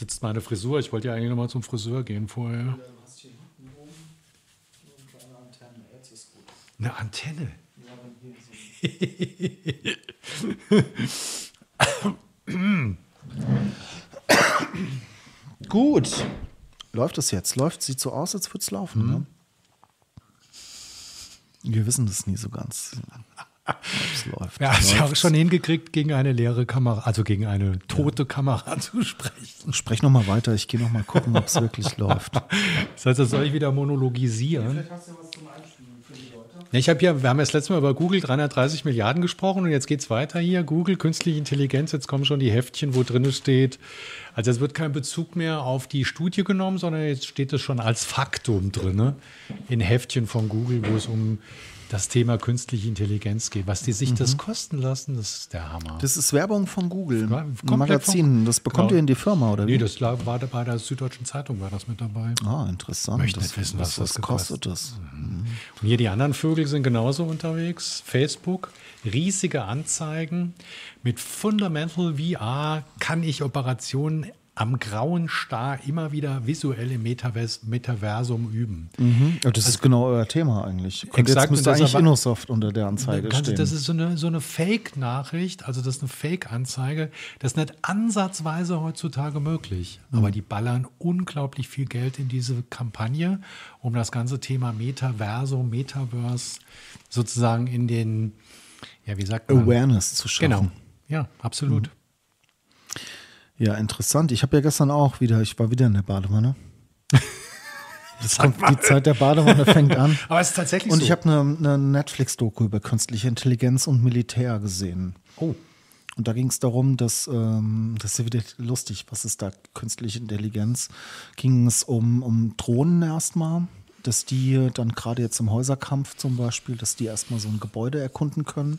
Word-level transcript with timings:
sitzt 0.00 0.22
meine 0.22 0.40
Frisur. 0.40 0.78
Ich 0.78 0.92
wollte 0.92 1.08
ja 1.08 1.14
eigentlich 1.14 1.28
nochmal 1.28 1.50
zum 1.50 1.62
Friseur 1.62 2.02
gehen 2.02 2.26
vorher. 2.26 2.78
Eine 6.78 6.96
Antenne. 6.96 7.52
Gut. 15.68 16.24
Läuft 16.92 17.18
es 17.18 17.30
jetzt? 17.30 17.56
Läuft 17.56 17.82
sieht 17.82 18.00
so 18.00 18.10
aus, 18.12 18.34
als 18.34 18.48
würde 18.48 18.62
es 18.62 18.70
laufen. 18.70 19.06
Ne? 19.06 19.26
Wir 21.62 21.84
wissen 21.86 22.06
das 22.06 22.26
nie 22.26 22.38
so 22.38 22.48
ganz. 22.48 22.96
Ob 23.70 24.14
es 24.14 24.26
läuft. 24.26 24.60
Ja, 24.60 24.76
hast 24.76 24.92
ja 24.92 25.04
auch 25.04 25.16
schon 25.16 25.34
hingekriegt, 25.34 25.92
gegen 25.92 26.12
eine 26.12 26.32
leere 26.32 26.66
Kamera, 26.66 27.02
also 27.04 27.24
gegen 27.24 27.46
eine 27.46 27.78
tote 27.88 28.26
Kamera 28.26 28.78
zu 28.78 29.02
sprechen. 29.02 29.72
Sprech 29.72 30.02
noch 30.02 30.10
mal 30.10 30.26
weiter. 30.26 30.54
Ich 30.54 30.68
gehe 30.68 30.80
noch 30.80 30.90
mal 30.90 31.02
gucken, 31.02 31.36
ob 31.36 31.46
es 31.46 31.60
wirklich 31.60 31.96
läuft. 31.98 32.34
Das 32.94 33.06
heißt, 33.06 33.18
das 33.18 33.30
soll 33.30 33.44
ich 33.44 33.52
wieder 33.52 33.72
monologisieren. 33.72 34.84
Ja, 36.72 36.78
ich 36.78 36.88
habe 36.88 37.02
ja, 37.02 37.20
wir 37.20 37.28
haben 37.28 37.38
ja 37.38 37.42
das 37.42 37.52
letzte 37.52 37.72
Mal 37.72 37.80
über 37.80 37.94
Google 37.94 38.20
330 38.20 38.84
Milliarden 38.84 39.22
gesprochen 39.22 39.64
und 39.64 39.70
jetzt 39.70 39.88
geht's 39.88 40.08
weiter 40.08 40.38
hier. 40.38 40.62
Google, 40.62 40.96
künstliche 40.96 41.36
Intelligenz, 41.36 41.90
jetzt 41.90 42.06
kommen 42.06 42.24
schon 42.24 42.38
die 42.38 42.50
Heftchen, 42.52 42.94
wo 42.94 43.02
drin 43.02 43.32
steht. 43.32 43.80
Also 44.34 44.52
es 44.52 44.60
wird 44.60 44.72
kein 44.72 44.92
Bezug 44.92 45.34
mehr 45.34 45.62
auf 45.62 45.88
die 45.88 46.04
Studie 46.04 46.44
genommen, 46.44 46.78
sondern 46.78 47.02
jetzt 47.02 47.26
steht 47.26 47.52
es 47.52 47.60
schon 47.60 47.80
als 47.80 48.04
Faktum 48.04 48.70
drin, 48.70 48.94
ne? 48.94 49.16
in 49.68 49.80
Heftchen 49.80 50.28
von 50.28 50.48
Google, 50.48 50.82
wo 50.88 50.96
es 50.96 51.06
um 51.06 51.38
das 51.90 52.06
Thema 52.06 52.38
künstliche 52.38 52.86
Intelligenz 52.86 53.50
geht. 53.50 53.66
Was 53.66 53.82
die 53.82 53.92
sich 53.92 54.14
das 54.14 54.36
kosten 54.36 54.78
lassen, 54.78 55.16
das 55.16 55.38
ist 55.38 55.52
der 55.52 55.72
Hammer. 55.72 55.98
Das 56.00 56.16
ist 56.16 56.32
Werbung 56.32 56.68
von 56.68 56.88
Google. 56.88 57.26
Komplett 57.26 57.64
Magazin. 57.78 58.44
Das 58.44 58.60
bekommt 58.60 58.88
Genau. 58.90 58.96
ihr 58.96 59.00
in 59.00 59.06
die 59.08 59.16
Firma, 59.16 59.50
oder 59.52 59.66
wie? 59.66 59.72
nee, 59.72 59.78
das 59.78 60.00
war 60.00 60.16
bei 60.16 60.64
der 60.64 60.78
Süddeutschen 60.78 61.26
Zeitung, 61.26 61.60
war 61.60 61.68
das 61.68 61.88
mit 61.88 62.00
dabei. 62.00 62.34
ah, 62.46 62.66
interessant. 62.68 63.18
Möchte 63.18 63.40
das, 63.40 63.48
nicht 63.48 63.58
wissen, 63.58 63.80
was 63.80 63.96
das 63.96 64.20
kostet. 64.20 64.66
Das. 64.66 64.94
Und 65.12 65.46
hier 65.88 65.96
die 65.96 66.08
anderen 66.08 66.32
Vögel 66.32 66.68
sind 66.68 66.84
genauso 66.84 67.24
unterwegs. 67.24 68.02
Facebook, 68.06 68.70
riesige 69.04 69.64
Anzeigen. 69.64 70.54
Mit 71.02 71.18
Fundamental 71.18 72.14
VR 72.16 72.84
kann 73.00 73.24
ich 73.24 73.42
Operationen 73.42 74.26
am 74.56 74.78
grauen 74.78 75.28
Star 75.28 75.78
immer 75.86 76.12
wieder 76.12 76.46
visuell 76.46 76.90
im 76.92 77.02
Metavers 77.04 77.62
Metaversum 77.62 78.50
üben. 78.52 78.90
Ja, 79.42 79.50
das 79.50 79.66
ist 79.68 79.80
genau 79.80 80.04
euer 80.06 80.26
Thema 80.28 80.64
eigentlich. 80.66 81.02
Könnte 81.12 81.20
Exakt, 81.32 81.44
jetzt 81.44 81.50
müsste 81.52 81.70
und 81.70 81.72
das 81.74 81.80
eigentlich 81.80 81.94
aber- 81.94 82.00
Innosoft 82.00 82.50
unter 82.50 82.72
der 82.72 82.86
Anzeige 82.86 83.28
du- 83.28 83.36
stehen. 83.36 83.54
das 83.56 83.72
ist 83.72 83.84
so 83.84 83.92
eine, 83.92 84.18
so 84.18 84.26
eine 84.26 84.40
Fake-Nachricht, 84.40 85.64
also 85.66 85.80
das 85.80 85.96
ist 85.96 86.02
eine 86.02 86.08
Fake-Anzeige. 86.08 87.10
Das 87.38 87.52
ist 87.52 87.56
nicht 87.56 87.72
ansatzweise 87.82 88.80
heutzutage 88.82 89.40
möglich. 89.40 90.00
Mhm. 90.10 90.18
Aber 90.18 90.30
die 90.30 90.42
ballern 90.42 90.86
unglaublich 90.98 91.68
viel 91.68 91.86
Geld 91.86 92.18
in 92.18 92.28
diese 92.28 92.62
Kampagne, 92.70 93.40
um 93.80 93.94
das 93.94 94.12
ganze 94.12 94.40
Thema 94.40 94.72
Metaversum, 94.72 95.70
Metaverse 95.70 96.58
sozusagen 97.08 97.66
in 97.66 97.88
den, 97.88 98.32
ja, 99.06 99.16
wie 99.16 99.24
sagt 99.24 99.50
man? 99.50 99.62
Awareness 99.62 100.16
zu 100.16 100.28
schaffen. 100.28 100.50
Genau. 100.50 100.70
Ja, 101.08 101.28
absolut. 101.40 101.84
Mhm. 101.86 103.00
Ja, 103.60 103.74
interessant. 103.74 104.32
Ich 104.32 104.42
habe 104.42 104.56
ja 104.56 104.62
gestern 104.62 104.90
auch 104.90 105.20
wieder, 105.20 105.42
ich 105.42 105.58
war 105.58 105.70
wieder 105.70 105.86
in 105.86 105.92
der 105.94 106.02
Badewanne. 106.02 106.56
Das 108.22 108.36
kommt, 108.36 108.56
die 108.68 108.78
Zeit 108.80 109.06
der 109.06 109.14
Badewanne 109.14 109.64
fängt 109.64 109.96
an. 109.96 110.18
Aber 110.28 110.40
es 110.40 110.50
ist 110.50 110.56
tatsächlich 110.56 110.92
Und 110.92 110.98
so. 110.98 111.04
ich 111.06 111.10
habe 111.10 111.22
eine, 111.22 111.56
eine 111.58 111.78
Netflix-Doku 111.78 112.64
über 112.66 112.78
künstliche 112.78 113.28
Intelligenz 113.28 113.86
und 113.86 114.04
Militär 114.04 114.58
gesehen. 114.58 115.14
oh, 115.36 115.54
Und 116.16 116.28
da 116.28 116.34
ging 116.34 116.48
es 116.48 116.58
darum, 116.60 116.98
dass, 116.98 117.28
ähm, 117.28 117.96
das 117.98 118.12
ist 118.12 118.18
ja 118.18 118.24
wieder 118.26 118.40
lustig, 118.58 119.06
was 119.08 119.24
ist 119.24 119.40
da 119.40 119.52
künstliche 119.72 120.18
Intelligenz? 120.18 120.90
Ging 121.36 121.66
es 121.66 121.82
um, 121.82 122.22
um 122.22 122.54
Drohnen 122.58 123.00
erstmal, 123.00 123.68
dass 124.02 124.24
die 124.24 124.70
dann 124.74 124.92
gerade 124.92 125.22
jetzt 125.22 125.40
im 125.40 125.50
Häuserkampf 125.50 126.16
zum 126.16 126.36
Beispiel, 126.36 126.76
dass 126.76 126.96
die 126.96 127.06
erstmal 127.06 127.40
so 127.40 127.48
ein 127.48 127.60
Gebäude 127.60 128.00
erkunden 128.00 128.44
können. 128.44 128.78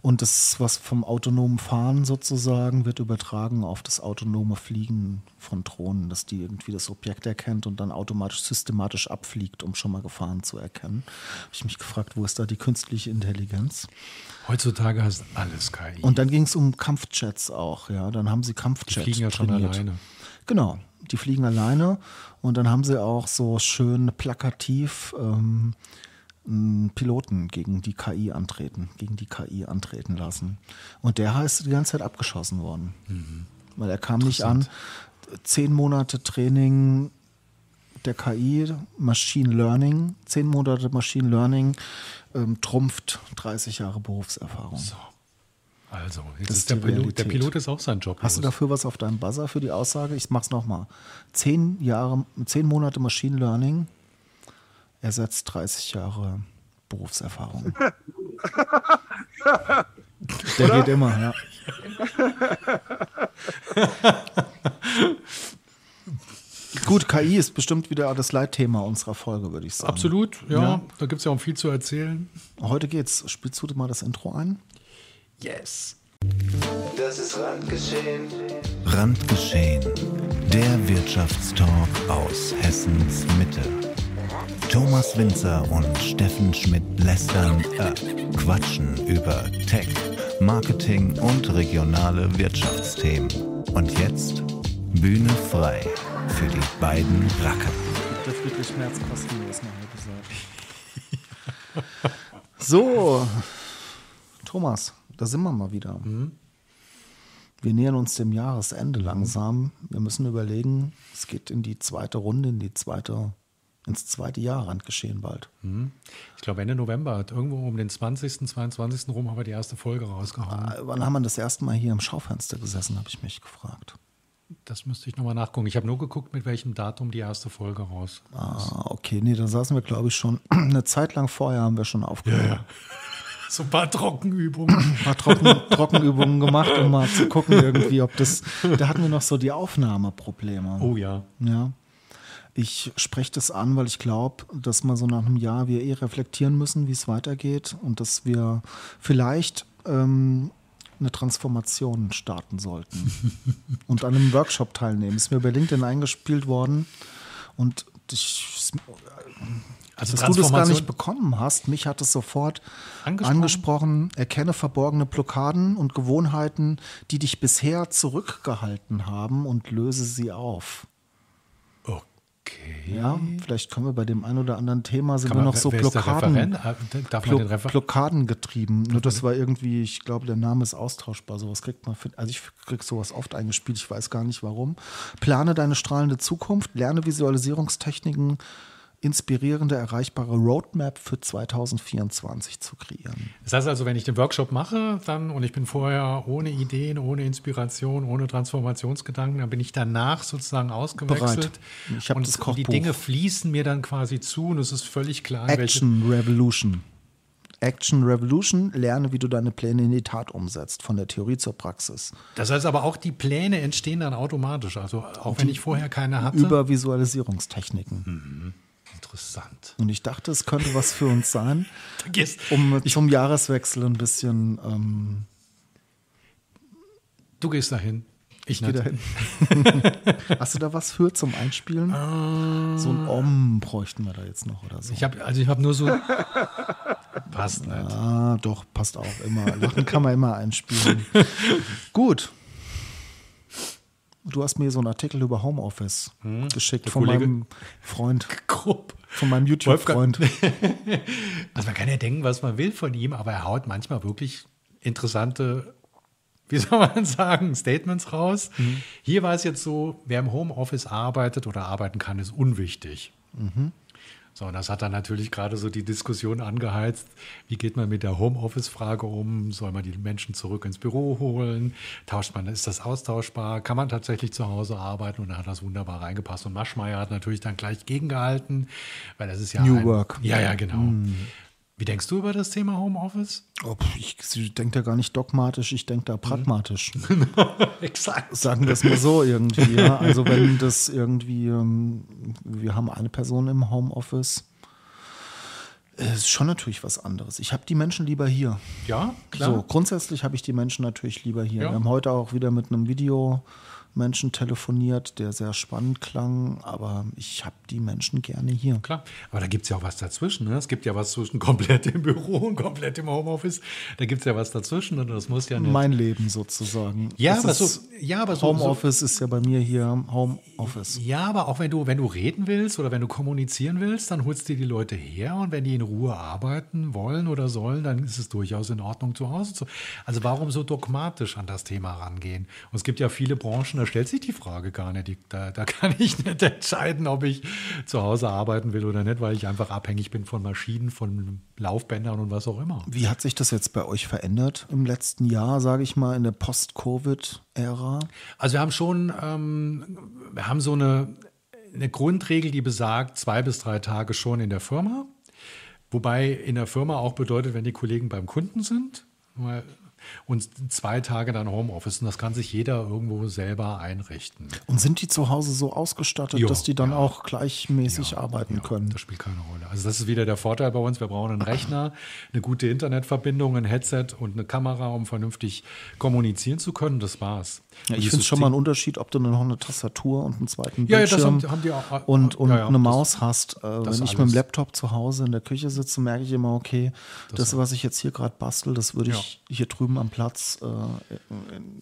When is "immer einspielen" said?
240.14-241.04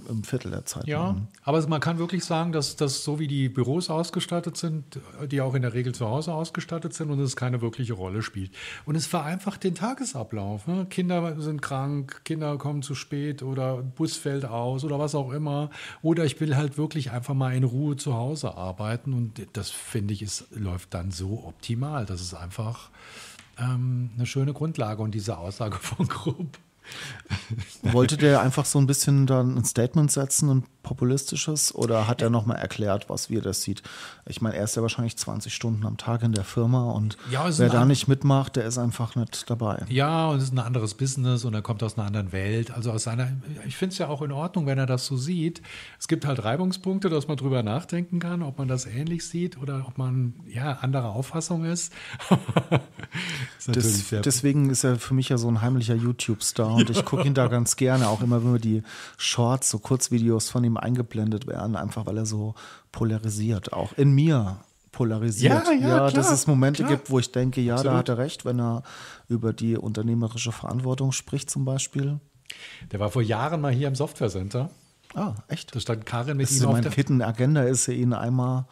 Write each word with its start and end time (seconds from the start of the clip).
im 0.09 0.25
Viertel 0.25 0.50
der 0.50 0.64
Zeit 0.64 0.87
Ja, 0.87 1.17
aber 1.43 1.67
man 1.69 1.81
kann 1.81 1.99
wirklich 1.99 2.25
sagen, 2.25 2.52
dass 2.52 2.76
das 2.76 3.05
so 3.05 3.19
wie 3.19 3.29
die 3.29 3.49
Büros 3.49 3.90
ausgestattet 3.90 4.57
sind, 4.57 4.99
die 5.31 5.40
auch 5.40 5.55
in 5.55 5.62
der 5.62 5.75
Regel 5.75 5.95
zu 5.95 6.07
Hause 6.07 6.33
ausgestattet 6.33 6.95
sind 6.95 7.11
und 7.11 7.21
es 7.21 7.37
keine 7.37 7.61
wirkliche 7.61 7.95
Rolle 7.95 8.23
spielt. 8.23 8.52
Und 8.85 8.95
es 8.95 9.07
vereinfacht 9.07 9.64
den 9.64 9.75
Tagesablauf. 9.75 10.67
Ne? 10.67 10.87
Kinder 10.88 11.40
sind 11.40 11.62
krank, 11.62 12.25
Kinder 12.25 12.57
kommen 12.59 12.83
zu 12.83 12.95
spät 12.95 13.43
oder 13.43 13.83
Bus 13.83 14.17
fällt 14.17 14.45
aus 14.45 14.85
oder 14.85 14.99
was 14.99 15.14
auch 15.14 15.33
immer. 15.33 15.71
Oder 16.02 16.25
ich 16.25 16.40
will 16.40 16.57
halt 16.57 16.79
wirklich 16.79 17.11
einfach 17.11 17.35
mal 17.35 17.55
in 17.55 17.64
Ruhe 17.64 17.97
zu 17.97 18.14
Hause 18.14 18.57
arbeiten 18.57 19.12
und 19.12 19.47
das 19.52 19.71
finde 19.71 20.14
ich, 20.14 20.23
es 20.23 20.47
läuft 20.50 20.95
dann 20.95 21.11
so 21.11 21.45
optimal. 21.47 22.07
Das 22.07 22.21
ist 22.21 22.35
einfach 22.35 22.90
ähm, 23.59 24.11
eine 24.17 24.26
schöne 24.26 24.52
Grundlage 24.52 25.02
und 25.02 25.14
diese 25.14 25.38
Aussage 25.38 25.76
von 25.81 26.09
Grupp. 26.09 26.59
Wollte 27.82 28.16
der 28.16 28.40
einfach 28.40 28.64
so 28.64 28.78
ein 28.78 28.87
bisschen 28.87 29.26
dann 29.26 29.56
ein 29.56 29.64
Statement 29.64 30.10
setzen, 30.10 30.50
ein 30.50 30.64
populistisches, 30.82 31.75
oder 31.75 32.06
hat 32.08 32.22
er 32.22 32.30
nochmal 32.30 32.56
erklärt, 32.56 33.08
was 33.08 33.28
wie 33.30 33.37
er 33.37 33.42
das 33.42 33.62
sieht? 33.62 33.82
Ich 34.26 34.40
meine, 34.40 34.56
er 34.56 34.64
ist 34.64 34.76
ja 34.76 34.82
wahrscheinlich 34.82 35.16
20 35.16 35.54
Stunden 35.54 35.87
am 35.87 35.96
Tag 35.99 36.22
in 36.22 36.32
der 36.32 36.44
Firma 36.44 36.90
und 36.92 37.16
Ja, 37.30 37.46
wer 37.58 37.68
da 37.68 37.84
nicht 37.84 38.08
mitmacht, 38.08 38.56
der 38.56 38.64
ist 38.64 38.78
einfach 38.78 39.14
nicht 39.14 39.49
dabei. 39.50 39.84
Ja, 39.88 40.28
und 40.28 40.38
es 40.38 40.44
ist 40.44 40.52
ein 40.52 40.58
anderes 40.58 40.94
Business 40.94 41.44
und 41.44 41.54
er 41.54 41.62
kommt 41.62 41.82
aus 41.82 41.96
einer 41.99 42.06
anderen 42.06 42.32
Welt. 42.32 42.70
Also 42.70 42.92
aus 42.92 43.04
seiner, 43.04 43.28
ich 43.66 43.76
finde 43.76 43.92
es 43.92 43.99
ja 43.99 44.08
auch 44.08 44.22
in 44.22 44.32
Ordnung, 44.32 44.66
wenn 44.66 44.78
er 44.78 44.87
das 44.87 45.06
so 45.06 45.16
sieht. 45.16 45.60
Es 45.99 46.08
gibt 46.08 46.25
halt 46.25 46.42
Reibungspunkte, 46.42 47.08
dass 47.10 47.28
man 47.28 47.37
drüber 47.37 47.62
nachdenken 47.62 48.18
kann, 48.18 48.42
ob 48.42 48.58
man 48.58 48.68
das 48.68 48.87
ähnlich 48.87 49.26
sieht 49.26 49.58
oder 49.58 49.84
ob 49.87 49.99
man 49.99 50.34
ja 50.49 50.72
anderer 50.80 51.10
Auffassung 51.10 51.64
ist. 51.64 51.92
ist 53.66 54.08
sehr- 54.08 54.22
deswegen 54.22 54.70
ist 54.70 54.84
er 54.84 54.96
für 54.99 55.14
mich 55.14 55.28
ja 55.28 55.38
so 55.38 55.49
ein 55.49 55.60
heimlicher 55.60 55.94
YouTube-Star 55.94 56.70
und 56.75 56.91
ich 56.91 57.05
gucke 57.05 57.27
ihn 57.27 57.35
da 57.35 57.49
ganz 57.49 57.77
gerne, 57.77 58.09
auch 58.09 58.23
immer 58.23 58.43
wenn 58.43 58.53
mir 58.53 58.61
die 58.61 58.83
Shorts, 59.17 59.71
so 59.71 59.79
Kurzvideos 59.79 60.50
von 60.50 60.65
ihm 60.65 60.77
eingeblendet 60.77 61.47
werden, 61.47 61.77
einfach 61.77 62.07
weil 62.07 62.19
er 62.19 62.27
so 62.27 62.55
polarisiert, 62.93 63.73
auch 63.73 63.93
in 63.95 64.12
mir 64.12 64.59
polarisiert. 64.93 65.67
Ja, 65.67 65.73
ja, 65.73 66.11
dass 66.11 66.27
klar, 66.27 66.33
es 66.33 66.47
Momente 66.47 66.83
klar. 66.83 66.97
gibt, 66.97 67.11
wo 67.11 67.19
ich 67.19 67.33
denke, 67.33 67.61
ja, 67.61 67.75
Absolut. 67.75 67.93
da 67.93 67.99
hat 67.99 68.09
er 68.09 68.19
recht, 68.19 68.45
wenn 68.45 68.61
er 68.61 68.83
über 69.29 69.53
die 69.53 69.77
unternehmerische 69.77 70.53
Verantwortung 70.53 71.12
spricht 71.12 71.50
zum 71.50 71.65
Beispiel. 71.65 72.21
Der 72.91 73.00
war 73.00 73.11
vor 73.11 73.23
Jahren 73.23 73.61
mal 73.61 73.73
hier 73.73 73.89
im 73.89 73.95
Software 73.95 74.29
Center. 74.29 74.71
Ah, 75.15 75.35
echt? 75.49 75.75
Da 75.75 75.81
stand 75.81 76.07
Karin 76.07 76.37
mit 76.37 76.50
ist 76.50 76.59
ihm 76.59 76.65
ja 76.65 76.69
auf 76.69 76.81
der 76.81 76.93
Hidden 76.93 77.23
Agenda 77.23 77.62
ist 77.62 77.87
ja 77.87 77.95
ihn 77.95 78.12
einmal 78.12 78.67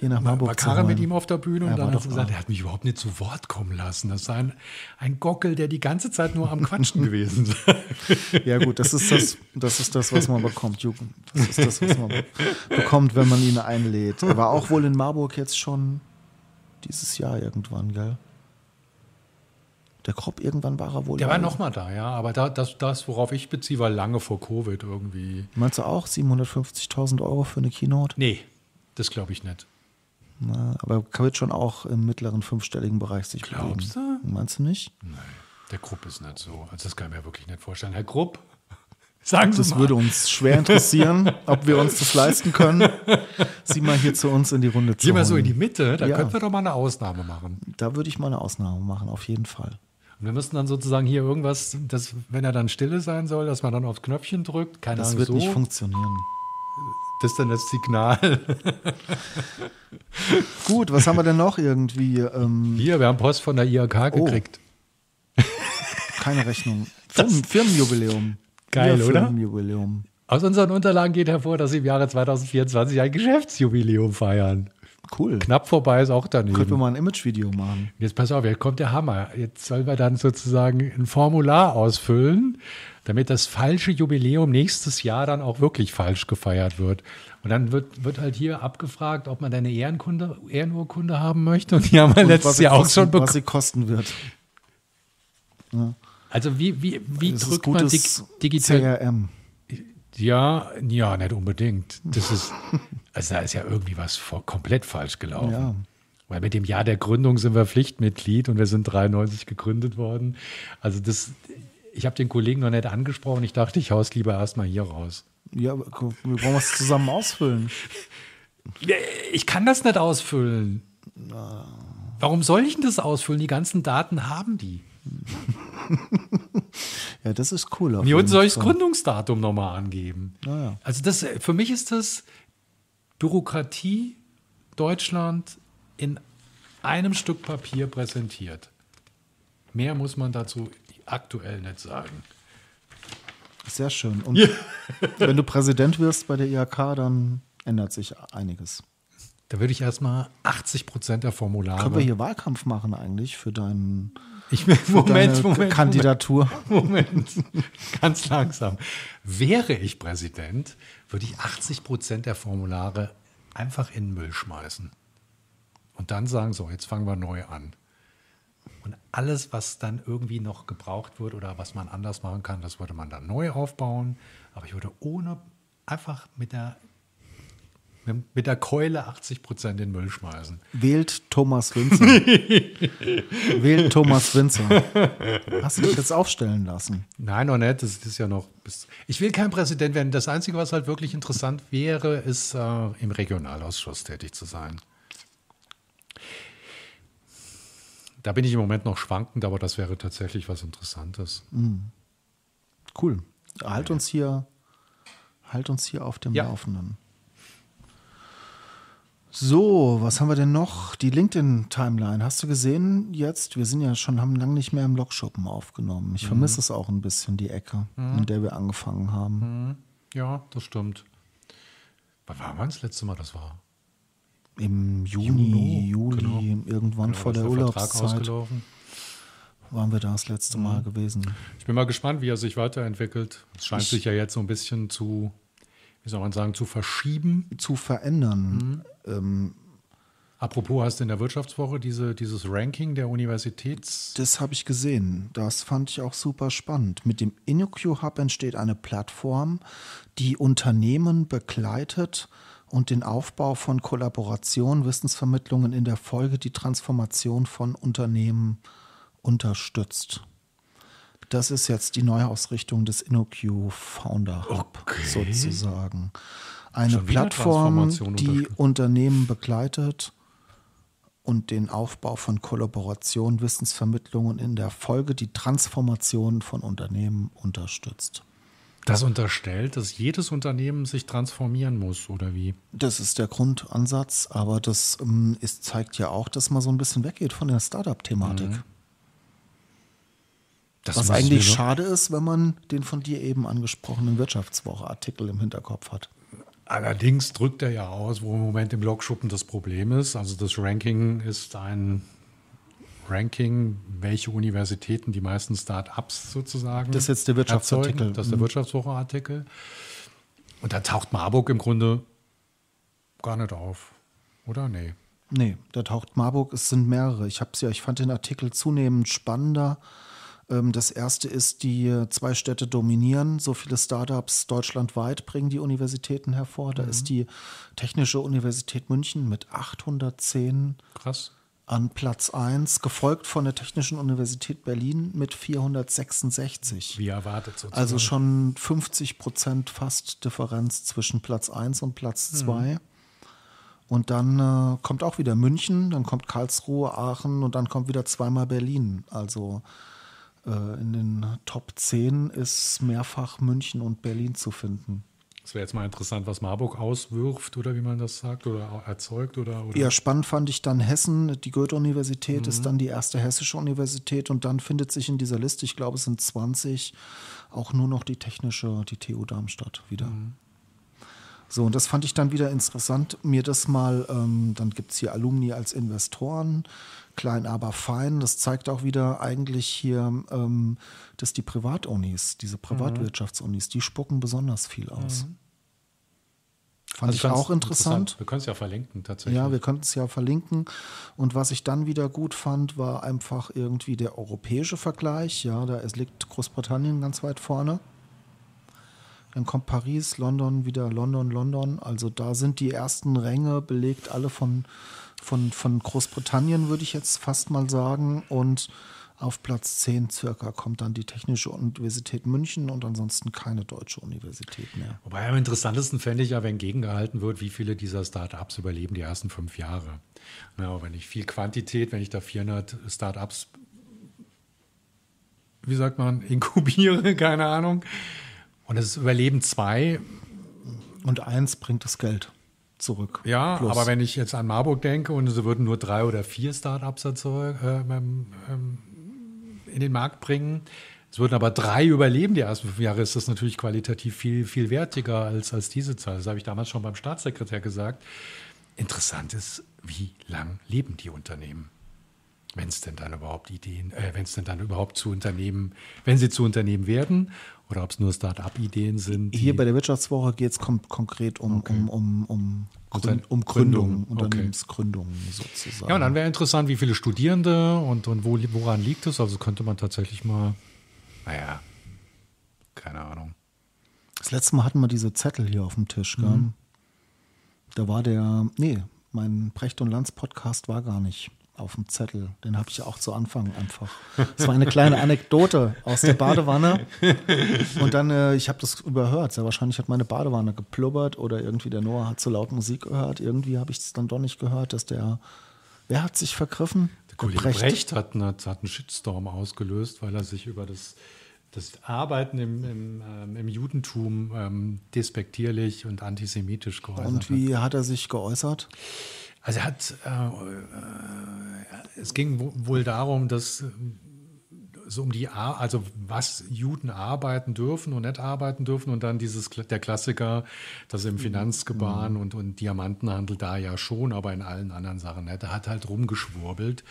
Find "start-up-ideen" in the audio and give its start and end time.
458.12-458.98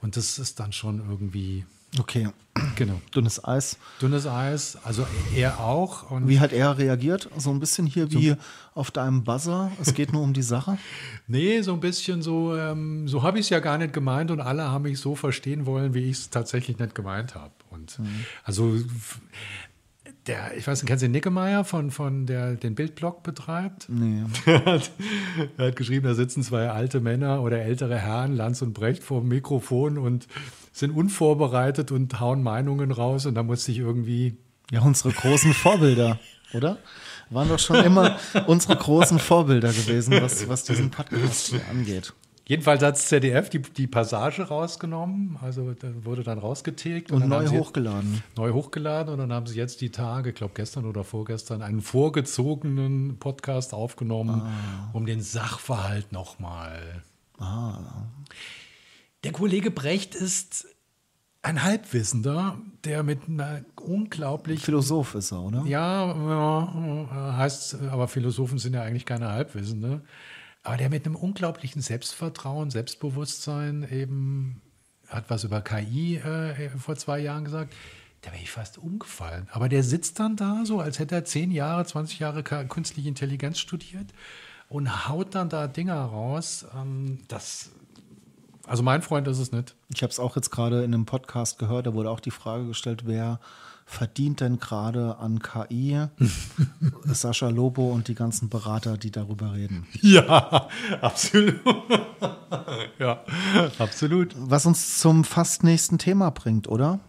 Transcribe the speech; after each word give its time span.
und 0.00 0.16
das 0.16 0.38
ist 0.38 0.60
dann 0.60 0.72
schon 0.72 0.98
irgendwie, 1.06 1.66
Okay, 1.98 2.28
genau, 2.74 3.00
dünnes 3.14 3.44
Eis. 3.44 3.76
dünnes 4.00 4.26
Eis, 4.26 4.78
also 4.82 5.06
er 5.36 5.60
auch 5.60 6.10
und 6.10 6.26
Wie 6.26 6.40
hat 6.40 6.52
er 6.52 6.78
reagiert? 6.78 7.28
So 7.36 7.50
ein 7.50 7.60
bisschen 7.60 7.86
hier 7.86 8.10
wie 8.12 8.34
auf 8.74 8.90
deinem 8.90 9.24
Buzzer. 9.24 9.70
Es 9.78 9.92
geht 9.92 10.10
nur 10.12 10.22
um 10.22 10.32
die 10.32 10.42
Sache. 10.42 10.78
Nee, 11.28 11.62
so 11.62 11.72
ein 11.74 11.80
bisschen 11.80 12.20
so, 12.20 12.56
ähm, 12.56 13.06
so 13.08 13.22
habe 13.22 13.38
ich 13.38 13.46
es 13.46 13.50
ja 13.50 13.60
gar 13.60 13.78
nicht 13.78 13.92
gemeint 13.94 14.30
und 14.30 14.40
alle 14.40 14.64
haben 14.70 14.82
mich 14.82 14.98
so 14.98 15.14
verstehen 15.14 15.64
wollen, 15.66 15.94
wie 15.94 16.00
ich 16.10 16.16
es 16.18 16.30
tatsächlich 16.30 16.78
nicht 16.78 16.94
gemeint 16.94 17.34
habe. 17.34 17.52
Und 17.70 17.98
also 18.44 18.74
f- 18.74 19.20
der, 20.26 20.56
ich 20.56 20.66
weiß 20.66 20.80
nicht, 20.82 20.88
kennst 20.88 21.02
du 21.02 21.06
den 21.06 21.12
Nickemeyer 21.12 21.64
von, 21.64 21.90
von 21.90 22.26
der 22.26 22.54
den 22.54 22.74
Bildblog 22.74 23.22
betreibt? 23.22 23.86
Nee. 23.88 24.22
Er 24.46 24.64
hat, 24.64 24.90
er 25.56 25.66
hat 25.68 25.76
geschrieben, 25.76 26.06
da 26.06 26.14
sitzen 26.14 26.42
zwei 26.42 26.68
alte 26.68 27.00
Männer 27.00 27.42
oder 27.42 27.60
ältere 27.60 27.98
Herren, 27.98 28.36
Lanz 28.36 28.62
und 28.62 28.72
Brecht, 28.72 29.02
vor 29.02 29.20
dem 29.20 29.28
Mikrofon 29.28 29.98
und 29.98 30.28
sind 30.72 30.92
unvorbereitet 30.92 31.90
und 31.90 32.20
hauen 32.20 32.42
Meinungen 32.42 32.90
raus 32.92 33.26
und 33.26 33.34
da 33.34 33.42
musste 33.42 33.72
ich 33.72 33.78
irgendwie 33.78 34.36
Ja, 34.70 34.82
unsere 34.82 35.12
großen 35.12 35.52
Vorbilder, 35.54 36.18
oder? 36.54 36.78
Waren 37.30 37.48
doch 37.48 37.58
schon 37.58 37.84
immer 37.84 38.16
unsere 38.46 38.76
großen 38.76 39.18
Vorbilder 39.18 39.72
gewesen, 39.72 40.20
was, 40.20 40.48
was 40.48 40.64
diesen 40.64 40.90
Podcast 40.90 41.48
hier 41.48 41.60
angeht. 41.70 42.12
Jedenfalls 42.52 42.82
hat 42.82 42.96
das 42.96 43.08
ZDF 43.08 43.48
die, 43.48 43.62
die 43.62 43.86
Passage 43.86 44.42
rausgenommen, 44.42 45.38
also 45.40 45.74
wurde 46.02 46.22
dann 46.22 46.38
rausgetilgt. 46.38 47.10
Und, 47.10 47.22
dann 47.22 47.30
neu 47.30 47.48
hochgeladen. 47.48 48.22
Neu 48.36 48.52
hochgeladen 48.52 49.10
und 49.10 49.20
dann 49.20 49.32
haben 49.32 49.46
sie 49.46 49.56
jetzt 49.56 49.80
die 49.80 49.88
Tage, 49.88 50.28
ich 50.28 50.34
glaube 50.34 50.52
gestern 50.54 50.84
oder 50.84 51.02
vorgestern, 51.02 51.62
einen 51.62 51.80
vorgezogenen 51.80 53.16
Podcast 53.18 53.72
aufgenommen, 53.72 54.42
um 54.92 55.06
den 55.06 55.22
Sachverhalt 55.22 56.12
nochmal. 56.12 57.02
Der 59.24 59.32
Kollege 59.32 59.70
Brecht 59.70 60.14
ist 60.14 60.66
ein 61.40 61.62
Halbwissender, 61.62 62.58
der 62.84 63.02
mit 63.02 63.30
einer 63.30 63.64
unglaublich 63.80 64.60
Philosoph 64.60 65.14
ist 65.14 65.32
er, 65.32 65.40
oder? 65.40 65.62
ja, 65.64 66.06
ja, 66.06 67.36
heißt, 67.38 67.78
aber 67.90 68.08
Philosophen 68.08 68.58
sind 68.58 68.74
ja 68.74 68.82
eigentlich 68.82 69.06
keine 69.06 69.30
Halbwissende. 69.30 70.02
Aber 70.62 70.76
der 70.76 70.90
mit 70.90 71.06
einem 71.06 71.16
unglaublichen 71.16 71.82
Selbstvertrauen, 71.82 72.70
Selbstbewusstsein 72.70 73.86
eben 73.90 74.62
hat 75.08 75.28
was 75.28 75.44
über 75.44 75.60
KI 75.60 76.16
äh, 76.16 76.70
vor 76.70 76.96
zwei 76.96 77.18
Jahren 77.18 77.44
gesagt. 77.44 77.74
Da 78.22 78.30
wäre 78.30 78.42
ich 78.42 78.50
fast 78.50 78.78
umgefallen. 78.78 79.48
Aber 79.50 79.68
der 79.68 79.82
sitzt 79.82 80.20
dann 80.20 80.36
da 80.36 80.62
so, 80.64 80.80
als 80.80 81.00
hätte 81.00 81.16
er 81.16 81.24
zehn 81.24 81.50
Jahre, 81.50 81.84
20 81.84 82.20
Jahre 82.20 82.44
künstliche 82.44 83.08
Intelligenz 83.08 83.58
studiert 83.58 84.06
und 84.68 85.08
haut 85.08 85.34
dann 85.34 85.48
da 85.48 85.66
Dinger 85.66 86.00
raus. 86.00 86.64
Ähm, 86.74 87.18
das, 87.26 87.72
also 88.64 88.84
mein 88.84 89.02
Freund 89.02 89.26
ist 89.26 89.38
es 89.38 89.50
nicht. 89.50 89.74
Ich 89.92 90.02
habe 90.02 90.12
es 90.12 90.20
auch 90.20 90.36
jetzt 90.36 90.50
gerade 90.50 90.84
in 90.84 90.94
einem 90.94 91.04
Podcast 91.04 91.58
gehört, 91.58 91.86
da 91.86 91.94
wurde 91.94 92.10
auch 92.10 92.20
die 92.20 92.30
Frage 92.30 92.66
gestellt, 92.68 93.02
wer 93.06 93.40
verdient 93.84 94.40
denn 94.40 94.58
gerade 94.58 95.18
an 95.18 95.40
KI? 95.40 96.06
Sascha 97.04 97.48
Lobo 97.48 97.92
und 97.92 98.08
die 98.08 98.14
ganzen 98.14 98.48
Berater, 98.48 98.96
die 98.96 99.10
darüber 99.10 99.54
reden. 99.54 99.86
Ja, 100.00 100.68
absolut. 101.00 101.60
ja, 102.98 103.24
absolut. 103.78 104.34
Was 104.38 104.66
uns 104.66 104.98
zum 104.98 105.24
fast 105.24 105.64
nächsten 105.64 105.98
Thema 105.98 106.30
bringt, 106.30 106.68
oder? 106.68 107.00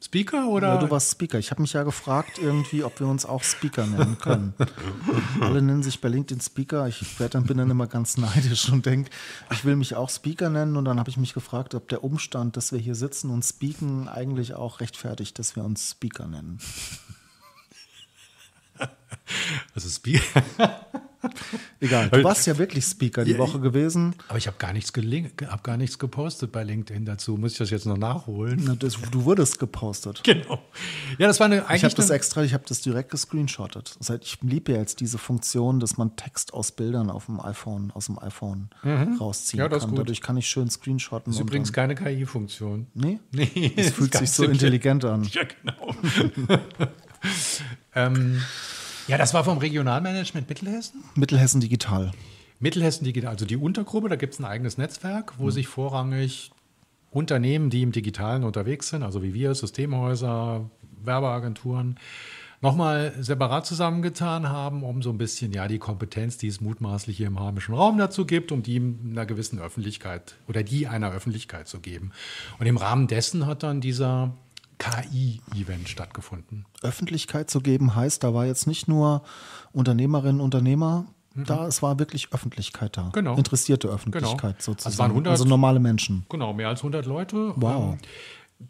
Speaker 0.00 0.46
oder? 0.46 0.74
Ja, 0.74 0.76
du 0.78 0.90
warst 0.90 1.10
Speaker. 1.10 1.38
Ich 1.38 1.50
habe 1.50 1.60
mich 1.60 1.72
ja 1.72 1.82
gefragt, 1.82 2.38
irgendwie, 2.38 2.84
ob 2.84 3.00
wir 3.00 3.08
uns 3.08 3.26
auch 3.26 3.42
Speaker 3.42 3.84
nennen 3.84 4.16
können. 4.18 4.54
Alle 5.40 5.60
nennen 5.60 5.82
sich 5.82 6.00
bei 6.00 6.08
LinkedIn 6.08 6.40
Speaker. 6.40 6.86
Ich 6.86 7.18
werd 7.18 7.34
dann, 7.34 7.44
bin 7.44 7.58
dann 7.58 7.68
immer 7.68 7.88
ganz 7.88 8.16
neidisch 8.16 8.70
und 8.70 8.86
denke, 8.86 9.10
ich 9.50 9.64
will 9.64 9.74
mich 9.74 9.96
auch 9.96 10.08
Speaker 10.08 10.50
nennen. 10.50 10.76
Und 10.76 10.84
dann 10.84 11.00
habe 11.00 11.10
ich 11.10 11.16
mich 11.16 11.34
gefragt, 11.34 11.74
ob 11.74 11.88
der 11.88 12.04
Umstand, 12.04 12.56
dass 12.56 12.70
wir 12.70 12.78
hier 12.78 12.94
sitzen 12.94 13.30
und 13.30 13.44
speaken, 13.44 14.08
eigentlich 14.08 14.54
auch 14.54 14.80
rechtfertigt, 14.80 15.38
dass 15.38 15.56
wir 15.56 15.64
uns 15.64 15.90
Speaker 15.90 16.26
nennen. 16.26 16.58
Also 19.74 19.90
Speaker. 19.90 20.42
Egal, 21.80 22.10
du 22.10 22.22
warst 22.22 22.46
ja 22.46 22.58
wirklich 22.58 22.84
Speaker 22.84 23.24
die 23.24 23.38
Woche 23.38 23.58
gewesen. 23.60 24.14
Aber 24.28 24.38
ich 24.38 24.46
habe 24.46 24.56
gar 24.58 24.72
nichts 24.72 24.92
gelink, 24.92 25.46
habe 25.48 25.62
gar 25.62 25.76
nichts 25.76 25.98
gepostet 25.98 26.52
bei 26.52 26.62
LinkedIn 26.64 27.04
dazu. 27.04 27.36
Muss 27.36 27.52
ich 27.52 27.58
das 27.58 27.70
jetzt 27.70 27.86
noch 27.86 27.96
nachholen? 27.96 28.62
Na, 28.64 28.74
das, 28.74 28.96
du 29.10 29.24
wurdest 29.24 29.58
gepostet. 29.58 30.22
Genau. 30.28 30.62
Ja, 31.18 31.26
das 31.26 31.40
war 31.40 31.46
eine 31.46 31.58
Ich 31.58 31.62
eigentlich 31.64 31.84
habe 31.84 31.94
das 31.94 32.10
extra, 32.10 32.42
ich 32.44 32.54
habe 32.54 32.64
das 32.68 32.80
direkt 32.80 33.10
gescreenshottet. 33.10 33.96
Das 33.98 34.10
heißt, 34.10 34.22
ich 34.22 34.38
liebe 34.42 34.72
ja 34.72 34.78
jetzt 34.78 35.00
diese 35.00 35.18
Funktion, 35.18 35.80
dass 35.80 35.96
man 35.96 36.14
Text 36.16 36.52
aus 36.54 36.70
Bildern 36.72 37.10
auf 37.10 37.26
dem 37.26 37.40
iPhone, 37.40 37.90
aus 37.94 38.06
dem 38.06 38.18
iPhone 38.18 38.68
rausziehen 39.18 39.58
Mhm. 39.58 39.62
Ja, 39.64 39.68
das 39.68 39.78
ist 39.78 39.82
kann. 39.84 39.90
gut. 39.90 39.98
Dadurch 40.00 40.20
kann 40.20 40.36
ich 40.36 40.48
schön 40.48 40.70
screenshotten. 40.70 41.32
ist 41.32 41.40
und 41.40 41.46
übrigens 41.48 41.72
keine 41.72 41.94
KI-Funktion. 41.94 42.86
nee? 42.94 43.18
Nee, 43.32 43.72
Es 43.76 43.90
fühlt 43.90 44.14
sich 44.14 44.30
so 44.30 44.44
intelligent 44.44 45.04
an. 45.04 45.24
Ja, 45.32 45.42
genau. 45.44 45.94
ähm, 47.94 48.42
ja, 49.08 49.18
das 49.18 49.34
war 49.34 49.42
vom 49.42 49.58
Regionalmanagement 49.58 50.48
Mittelhessen. 50.48 51.02
Mittelhessen 51.14 51.60
Digital. 51.60 52.12
Mittelhessen 52.60 53.04
Digital, 53.04 53.30
also 53.30 53.46
die 53.46 53.56
Untergruppe, 53.56 54.08
da 54.08 54.16
gibt 54.16 54.34
es 54.34 54.40
ein 54.40 54.44
eigenes 54.44 54.78
Netzwerk, 54.78 55.34
wo 55.38 55.50
sich 55.50 55.66
vorrangig 55.66 56.50
Unternehmen, 57.10 57.70
die 57.70 57.82
im 57.82 57.92
Digitalen 57.92 58.44
unterwegs 58.44 58.88
sind, 58.88 59.02
also 59.02 59.22
wie 59.22 59.32
wir, 59.32 59.54
Systemhäuser, 59.54 60.68
Werbeagenturen, 61.02 61.98
nochmal 62.60 63.14
separat 63.20 63.66
zusammengetan 63.66 64.48
haben, 64.48 64.82
um 64.82 65.02
so 65.02 65.10
ein 65.10 65.18
bisschen 65.18 65.52
ja 65.52 65.68
die 65.68 65.78
Kompetenz, 65.78 66.38
die 66.38 66.48
es 66.48 66.60
mutmaßlich 66.60 67.16
hier 67.16 67.28
im 67.28 67.40
heimischen 67.40 67.74
Raum 67.74 67.98
dazu 67.98 68.26
gibt, 68.26 68.52
um 68.52 68.62
die 68.62 68.76
in 68.76 69.10
einer 69.12 69.26
gewissen 69.26 69.58
Öffentlichkeit 69.58 70.36
oder 70.48 70.62
die 70.62 70.86
einer 70.86 71.12
Öffentlichkeit 71.12 71.68
zu 71.68 71.80
geben. 71.80 72.12
Und 72.58 72.66
im 72.66 72.76
Rahmen 72.76 73.06
dessen 73.06 73.46
hat 73.46 73.62
dann 73.62 73.80
dieser 73.80 74.34
KI-Event 74.78 75.88
stattgefunden. 75.88 76.64
Öffentlichkeit 76.82 77.50
zu 77.50 77.60
geben 77.60 77.94
heißt, 77.94 78.22
da 78.24 78.32
war 78.34 78.46
jetzt 78.46 78.66
nicht 78.66 78.88
nur 78.88 79.22
Unternehmerinnen, 79.72 80.40
Unternehmer 80.40 81.06
da, 81.34 81.66
es 81.68 81.82
war 81.82 81.98
wirklich 81.98 82.32
Öffentlichkeit 82.32 82.96
da. 82.96 83.04
Mhm. 83.04 83.12
Genau. 83.12 83.36
Interessierte 83.36 83.88
Öffentlichkeit 83.88 84.38
Genau. 84.40 84.46
Also 84.56 84.72
sozusagen. 84.72 84.92
es 84.92 84.98
waren 84.98 85.10
100 85.12 85.30
also 85.30 85.44
normale 85.44 85.78
Menschen. 85.78 86.26
Genau, 86.28 86.52
mehr 86.52 86.68
als 86.68 86.80
100 86.80 87.06
Leute. 87.06 87.52
Wow. 87.56 87.92
Ähm, 87.94 87.98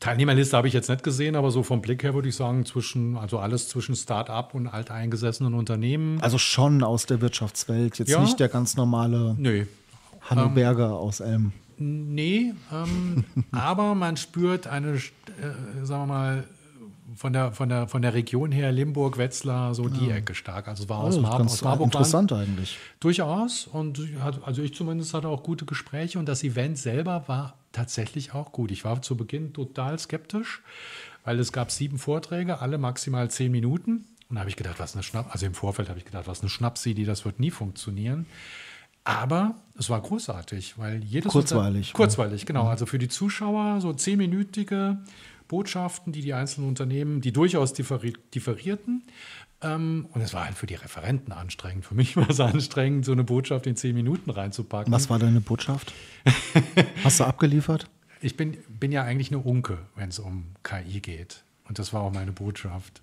Teilnehmerliste 0.01 0.55
habe 0.55 0.68
ich 0.68 0.75
jetzt 0.75 0.90
nicht 0.90 1.03
gesehen, 1.03 1.35
aber 1.35 1.51
so 1.51 1.62
vom 1.62 1.81
Blick 1.81 2.03
her 2.03 2.12
würde 2.12 2.29
ich 2.29 2.37
sagen, 2.37 2.66
zwischen, 2.66 3.16
also 3.16 3.38
alles 3.38 3.68
zwischen 3.71 3.97
Start-up 3.97 4.55
und 4.55 4.66
alteingesessenen 4.66 5.55
Unternehmen. 5.55 6.21
Also 6.21 6.37
schon 6.37 6.83
aus 6.83 7.07
der 7.07 7.23
Wirtschaftswelt, 7.23 7.99
jetzt 7.99 8.11
Ja. 8.11 8.21
nicht 8.21 8.38
der 8.38 8.49
ganz 8.49 8.77
normale 8.77 9.35
Nö. 9.38 9.64
Hanno 10.21 10.51
Berger 10.51 10.92
aus 10.92 11.21
Elm. 11.21 11.53
Nee, 11.79 12.55
ähm, 12.73 13.25
aber 13.53 13.95
man 13.95 14.17
spürt 14.17 14.67
eine, 14.67 14.95
äh, 14.95 15.01
sagen 15.85 16.03
wir 16.03 16.07
mal, 16.07 16.45
von 17.14 17.33
der, 17.33 17.53
von 17.53 17.69
der, 17.69 17.88
von 17.88 18.03
der 18.03 18.14
Region 18.14 18.53
her, 18.53 18.71
Limburg, 18.71 19.19
Wetzlar, 19.19 19.75
so 19.75 19.88
die 19.88 20.11
Ecke 20.11 20.35
stark. 20.35 20.69
Also 20.69 20.85
es 20.85 20.88
war 20.88 20.99
aus, 20.99 21.07
Also 21.07 21.21
Mar 21.21 21.38
ganz 21.38 21.53
aus 21.53 21.62
Marburg 21.62 21.87
interessant 21.87 22.33
eigentlich. 22.33 22.79
Durchaus. 23.01 23.67
Und 23.67 24.01
hat, 24.21 24.41
also 24.45 24.62
ich 24.62 24.75
zumindest 24.75 25.14
hatte 25.14 25.29
auch 25.29 25.43
gute 25.43 25.64
Gespräche 25.64 26.19
und 26.19 26.27
das 26.27 26.45
Event 26.45 26.79
selber 26.79 27.25
war 27.27 27.55
tatsächlich 27.73 28.35
auch 28.35 28.53
gut. 28.53 28.71
Ich 28.71 28.85
war 28.85 29.03
zu 29.03 29.17
Beginn 29.17 29.53
total 29.53 29.99
skeptisch, 29.99 30.62
weil 31.25 31.38
es 31.41 31.53
gab 31.53 31.71
sieben 31.71 31.99
Vorträge, 31.99 32.61
alle 32.61 32.79
maximal 32.79 33.31
zehn 33.31 33.51
Minuten. 33.51 34.07
Und 34.29 34.37
da 34.37 34.41
habe 34.41 34.51
ich 34.51 34.57
gedacht, 34.57 34.79
was 34.79 34.95
eine 34.95 35.03
Schnapp, 35.03 35.33
also 35.33 35.47
im 35.47 35.55
Vorfeld 35.55 35.88
habe 35.88 35.99
ich 35.99 36.05
gedacht, 36.05 36.27
was 36.27 36.41
eine 36.41 36.51
Schnapsidee, 36.51 37.05
das 37.05 37.25
wird 37.25 37.41
nie 37.41 37.51
funktionieren. 37.51 38.27
Aber 39.09 39.55
es 39.79 39.88
war 39.88 40.03
großartig, 40.03 40.77
weil 40.77 41.03
jedes 41.03 41.33
Kurzweilig. 41.33 41.88
Unter 41.88 41.97
kurzweilig, 41.97 42.44
genau. 42.44 42.68
Also 42.68 42.85
für 42.85 42.99
die 42.99 43.09
Zuschauer 43.09 43.81
so 43.81 43.94
zehnminütige 43.94 44.99
Botschaften, 45.49 46.12
die 46.12 46.21
die 46.21 46.35
einzelnen 46.35 46.68
Unternehmen, 46.68 47.23
die 47.23 47.33
durchaus 47.33 47.73
differi 47.73 48.12
differierten. 48.35 49.05
Ähm, 49.62 50.09
und 50.12 50.21
es 50.21 50.35
war 50.35 50.44
halt 50.44 50.57
für 50.57 50.66
die 50.66 50.75
Referenten 50.75 51.33
anstrengend. 51.33 51.87
Für 51.87 51.94
mich 51.94 52.16
war 52.18 52.29
es 52.29 52.38
anstrengend, 52.38 53.07
so 53.07 53.12
eine 53.12 53.25
Botschaft 53.25 53.66
in 53.66 53.77
zehn 53.77 53.94
Minuten 53.94 54.29
reinzupacken. 54.29 54.92
Was 54.92 55.09
war 55.09 55.18
deine 55.18 55.40
Botschaft? 55.40 55.94
Hast 57.03 57.21
du 57.21 57.25
abgeliefert? 57.25 57.88
Ich 58.21 58.37
bin, 58.37 58.59
bin 58.68 58.92
ja 58.92 59.05
eigentlich 59.05 59.31
eine 59.31 59.38
Unke, 59.38 59.79
wenn 59.97 60.11
es 60.11 60.18
um 60.18 60.49
KI 60.62 61.01
geht. 61.01 61.44
Und 61.66 61.79
das 61.79 61.94
war 61.94 62.03
auch 62.03 62.12
meine 62.12 62.33
Botschaft. 62.33 63.01